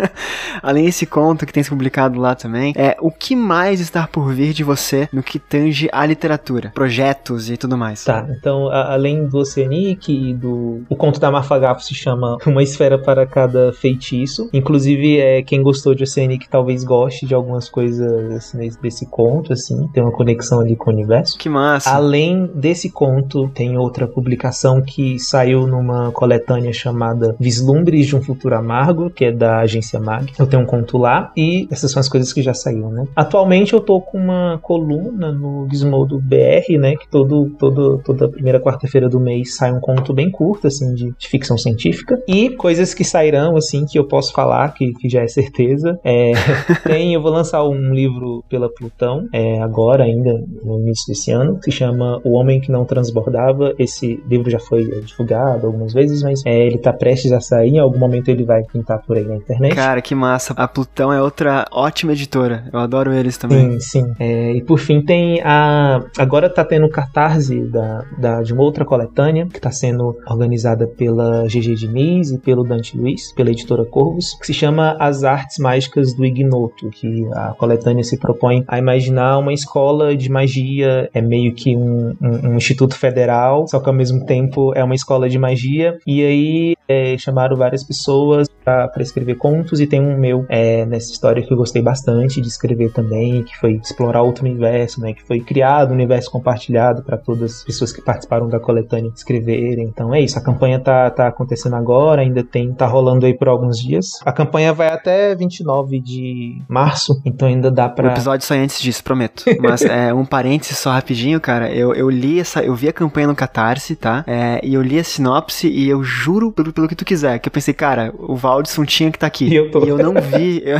Além 0.62 0.84
desse 0.84 1.06
conto 1.06 1.46
que 1.46 1.52
tem 1.52 1.62
se 1.62 1.70
publicado 1.70 2.20
lá 2.20 2.34
também, 2.34 2.72
é 2.76 2.96
o 3.00 3.10
que 3.10 3.36
mais 3.36 3.80
está 3.80 4.06
por 4.06 4.32
vir 4.32 4.52
de 4.52 4.64
você 4.64 5.08
no 5.12 5.22
que 5.22 5.38
tange 5.38 5.88
a 5.92 6.04
literatura, 6.04 6.70
projetos 6.74 7.50
e 7.50 7.56
tudo 7.56 7.76
mais. 7.76 8.04
Tá, 8.04 8.26
então 8.30 8.68
a, 8.68 8.92
além 8.92 9.26
do 9.26 9.38
Oceanic 9.38 10.12
e 10.12 10.34
do 10.34 10.82
o 10.88 10.96
conto 10.96 11.20
da 11.20 11.30
Mafagafo 11.30 11.82
se 11.82 11.94
chama 11.94 12.38
Uma 12.46 12.62
Esfera 12.62 12.98
para 12.98 13.26
Cada 13.26 13.72
Feitiço. 13.72 14.48
Inclusive, 14.52 15.18
é, 15.18 15.42
quem 15.42 15.62
gostou 15.62 15.94
de 15.94 16.02
Oceanic 16.02 16.48
talvez 16.48 16.84
goste 16.84 17.26
de 17.26 17.34
algumas 17.34 17.68
coisas 17.68 18.32
assim, 18.32 18.70
desse 18.80 19.06
conto, 19.06 19.52
assim, 19.52 19.88
tem 19.92 20.02
uma 20.02 20.12
conexão 20.12 20.60
ali 20.60 20.76
com 20.76 20.90
o 20.90 20.94
universo. 20.94 21.38
Que 21.38 21.48
massa. 21.48 21.90
Além 21.90 22.50
desse 22.54 22.90
conto, 22.90 23.48
tem 23.48 23.76
outra 23.76 24.06
publicação 24.06 24.82
que 24.82 25.18
saiu 25.18 25.66
numa 25.66 26.10
coletânea 26.12 26.72
chamada 26.72 27.36
Vislumbres 27.38 28.06
de 28.06 28.16
um 28.16 28.22
Futuro 28.22 28.56
Amargo 28.56 28.77
Que 29.14 29.26
é 29.26 29.32
da 29.32 29.60
agência 29.60 29.98
Mag. 30.00 30.32
Eu 30.38 30.46
tenho 30.46 30.62
um 30.62 30.66
conto 30.66 30.98
lá 30.98 31.32
e 31.36 31.68
essas 31.70 31.90
são 31.90 32.00
as 32.00 32.08
coisas 32.08 32.32
que 32.32 32.42
já 32.42 32.54
saíram, 32.54 32.90
né? 32.90 33.06
Atualmente 33.14 33.72
eu 33.72 33.80
tô 33.80 34.00
com 34.00 34.18
uma 34.18 34.58
coluna 34.62 35.32
no 35.32 35.66
Gizmodo 35.70 36.18
BR, 36.18 36.78
né? 36.78 36.96
Que 36.96 37.08
todo, 37.08 37.50
todo, 37.58 38.00
toda 38.04 38.28
primeira 38.28 38.60
quarta-feira 38.60 39.08
do 39.08 39.20
mês 39.20 39.56
sai 39.56 39.72
um 39.72 39.80
conto 39.80 40.12
bem 40.12 40.30
curto, 40.30 40.66
assim, 40.66 40.94
de, 40.94 41.12
de, 41.16 41.28
ficção 41.28 41.56
científica. 41.56 42.20
E 42.26 42.50
coisas 42.50 42.94
que 42.94 43.04
sairão, 43.04 43.56
assim, 43.56 43.84
que 43.86 43.98
eu 43.98 44.04
posso 44.04 44.32
falar, 44.32 44.72
que, 44.74 44.92
que 44.94 45.08
já 45.08 45.22
é 45.22 45.28
certeza. 45.28 45.98
É, 46.04 46.32
tem, 46.84 47.14
eu 47.14 47.22
vou 47.22 47.30
lançar 47.30 47.64
um 47.64 47.94
livro 47.94 48.44
pela 48.48 48.68
Plutão, 48.68 49.26
é, 49.32 49.60
agora 49.60 50.04
ainda, 50.04 50.32
no 50.64 50.80
início 50.80 51.06
desse 51.08 51.30
ano, 51.30 51.58
que 51.58 51.70
se 51.70 51.72
chama 51.72 52.20
O 52.24 52.32
Homem 52.32 52.60
que 52.60 52.70
Não 52.70 52.84
Transbordava. 52.84 53.74
Esse 53.78 54.22
livro 54.28 54.50
já 54.50 54.58
foi 54.58 54.84
divulgado 55.02 55.66
algumas 55.66 55.92
vezes, 55.92 56.22
mas 56.22 56.42
é, 56.44 56.66
ele 56.66 56.78
tá 56.78 56.92
prestes 56.92 57.32
a 57.32 57.40
sair. 57.40 57.74
Em 57.74 57.78
algum 57.78 57.98
momento 57.98 58.28
ele 58.28 58.44
vai 58.44 58.62
pintar 58.68 59.02
por 59.02 59.16
aí 59.16 59.24
na 59.24 59.36
internet. 59.36 59.74
Cara, 59.74 60.00
que 60.00 60.14
massa. 60.14 60.54
A 60.56 60.68
Plutão 60.68 61.12
é 61.12 61.20
outra 61.20 61.64
ótima 61.72 62.12
editora. 62.12 62.68
Eu 62.72 62.78
adoro 62.78 63.12
eles 63.12 63.36
também. 63.36 63.80
Sim, 63.80 64.04
sim. 64.04 64.14
É, 64.18 64.52
e 64.52 64.62
por 64.62 64.78
fim 64.78 65.02
tem 65.02 65.40
a. 65.42 66.02
Agora 66.18 66.48
tá 66.48 66.64
tendo 66.64 66.86
o 66.86 66.90
Catarse 66.90 67.60
da, 67.70 68.04
da, 68.18 68.42
de 68.42 68.52
uma 68.52 68.62
outra 68.62 68.84
coletânea, 68.84 69.46
que 69.46 69.60
tá 69.60 69.70
sendo 69.70 70.16
organizada 70.26 70.86
pela 70.86 71.44
GG 71.46 71.74
Diniz 71.74 72.30
e 72.30 72.38
pelo 72.38 72.64
Dante 72.64 72.96
Luiz, 72.96 73.32
pela 73.32 73.50
editora 73.50 73.84
Corvos, 73.84 74.34
que 74.40 74.46
se 74.46 74.54
chama 74.54 74.96
As 74.98 75.24
Artes 75.24 75.58
Mágicas 75.58 76.14
do 76.14 76.24
Ignoto, 76.24 76.90
que 76.90 77.26
a 77.34 77.54
coletânea 77.58 78.04
se 78.04 78.18
propõe 78.18 78.64
a 78.66 78.78
imaginar 78.78 79.38
uma 79.38 79.52
escola 79.52 80.16
de 80.16 80.30
magia, 80.30 81.08
é 81.12 81.20
meio 81.20 81.54
que 81.54 81.76
um, 81.76 82.14
um, 82.20 82.50
um 82.50 82.56
instituto 82.56 82.96
federal, 82.96 83.66
só 83.68 83.80
que 83.80 83.88
ao 83.88 83.94
mesmo 83.94 84.24
tempo 84.24 84.72
é 84.74 84.82
uma 84.82 84.94
escola 84.94 85.28
de 85.28 85.38
magia, 85.38 85.98
e 86.06 86.24
aí 86.24 86.76
é, 86.88 87.16
chamaram 87.18 87.56
várias 87.56 87.84
pessoas 87.84 88.48
para 88.88 89.02
escrever 89.02 89.36
contos 89.36 89.80
e 89.80 89.86
tem 89.86 90.00
um 90.00 90.18
meu 90.18 90.44
é, 90.48 90.84
nessa 90.84 91.12
história 91.12 91.42
que 91.42 91.52
eu 91.52 91.56
gostei 91.56 91.82
bastante 91.82 92.40
de 92.40 92.48
escrever 92.48 92.92
também, 92.92 93.42
que 93.42 93.56
foi 93.58 93.74
explorar 93.74 94.22
outro 94.22 94.44
universo, 94.44 95.00
né? 95.00 95.12
Que 95.12 95.22
foi 95.22 95.40
criado 95.40 95.90
um 95.90 95.94
universo 95.94 96.30
compartilhado 96.30 97.02
para 97.02 97.16
todas 97.16 97.58
as 97.58 97.64
pessoas 97.64 97.92
que 97.92 98.02
participaram 98.02 98.48
da 98.48 98.60
coletânea 98.60 99.10
escreverem. 99.14 99.86
Então 99.86 100.14
é 100.14 100.20
isso, 100.20 100.38
a 100.38 100.42
campanha 100.42 100.78
tá, 100.78 101.10
tá 101.10 101.28
acontecendo 101.28 101.76
agora, 101.76 102.22
ainda 102.22 102.42
tem, 102.42 102.72
tá 102.72 102.86
rolando 102.86 103.26
aí 103.26 103.34
por 103.34 103.48
alguns 103.48 103.78
dias. 103.78 104.18
A 104.24 104.32
campanha 104.32 104.72
vai 104.72 104.88
até 104.88 105.34
29 105.34 106.00
de 106.00 106.62
março, 106.68 107.20
então 107.24 107.48
ainda 107.48 107.70
dá 107.70 107.88
para 107.88 108.08
O 108.08 108.12
episódio 108.12 108.46
sai 108.46 108.58
antes 108.58 108.80
disso, 108.80 109.02
prometo. 109.02 109.44
Mas 109.60 109.82
é 109.86 110.12
um 110.12 110.24
parênteses 110.24 110.78
só 110.78 110.90
rapidinho, 110.90 111.40
cara. 111.40 111.70
Eu, 111.70 111.94
eu 111.94 112.10
li 112.10 112.40
essa, 112.40 112.62
eu 112.62 112.74
vi 112.74 112.88
a 112.88 112.92
campanha 112.92 113.26
no 113.26 113.34
Catarse, 113.34 113.96
tá? 113.96 114.24
É, 114.26 114.60
e 114.62 114.74
eu 114.74 114.82
li 114.82 114.98
a 114.98 115.04
sinopse 115.04 115.68
e 115.68 115.88
eu 115.88 116.02
juro 116.02 116.52
pelo, 116.52 116.72
pelo 116.72 116.88
que 116.88 116.94
tu 116.94 117.04
quiser, 117.04 117.38
que 117.38 117.48
eu 117.48 117.52
pensei, 117.52 117.74
cara, 117.74 118.12
o 118.18 118.36
Valdson 118.58 118.84
tinha 118.84 119.10
que 119.10 119.16
estar 119.16 119.26
tá 119.26 119.28
aqui. 119.28 119.48
E 119.48 119.54
eu, 119.54 119.70
tô. 119.70 119.84
e 119.84 119.88
eu 119.88 119.98
não 119.98 120.14
vi. 120.20 120.62
Eu... 120.64 120.78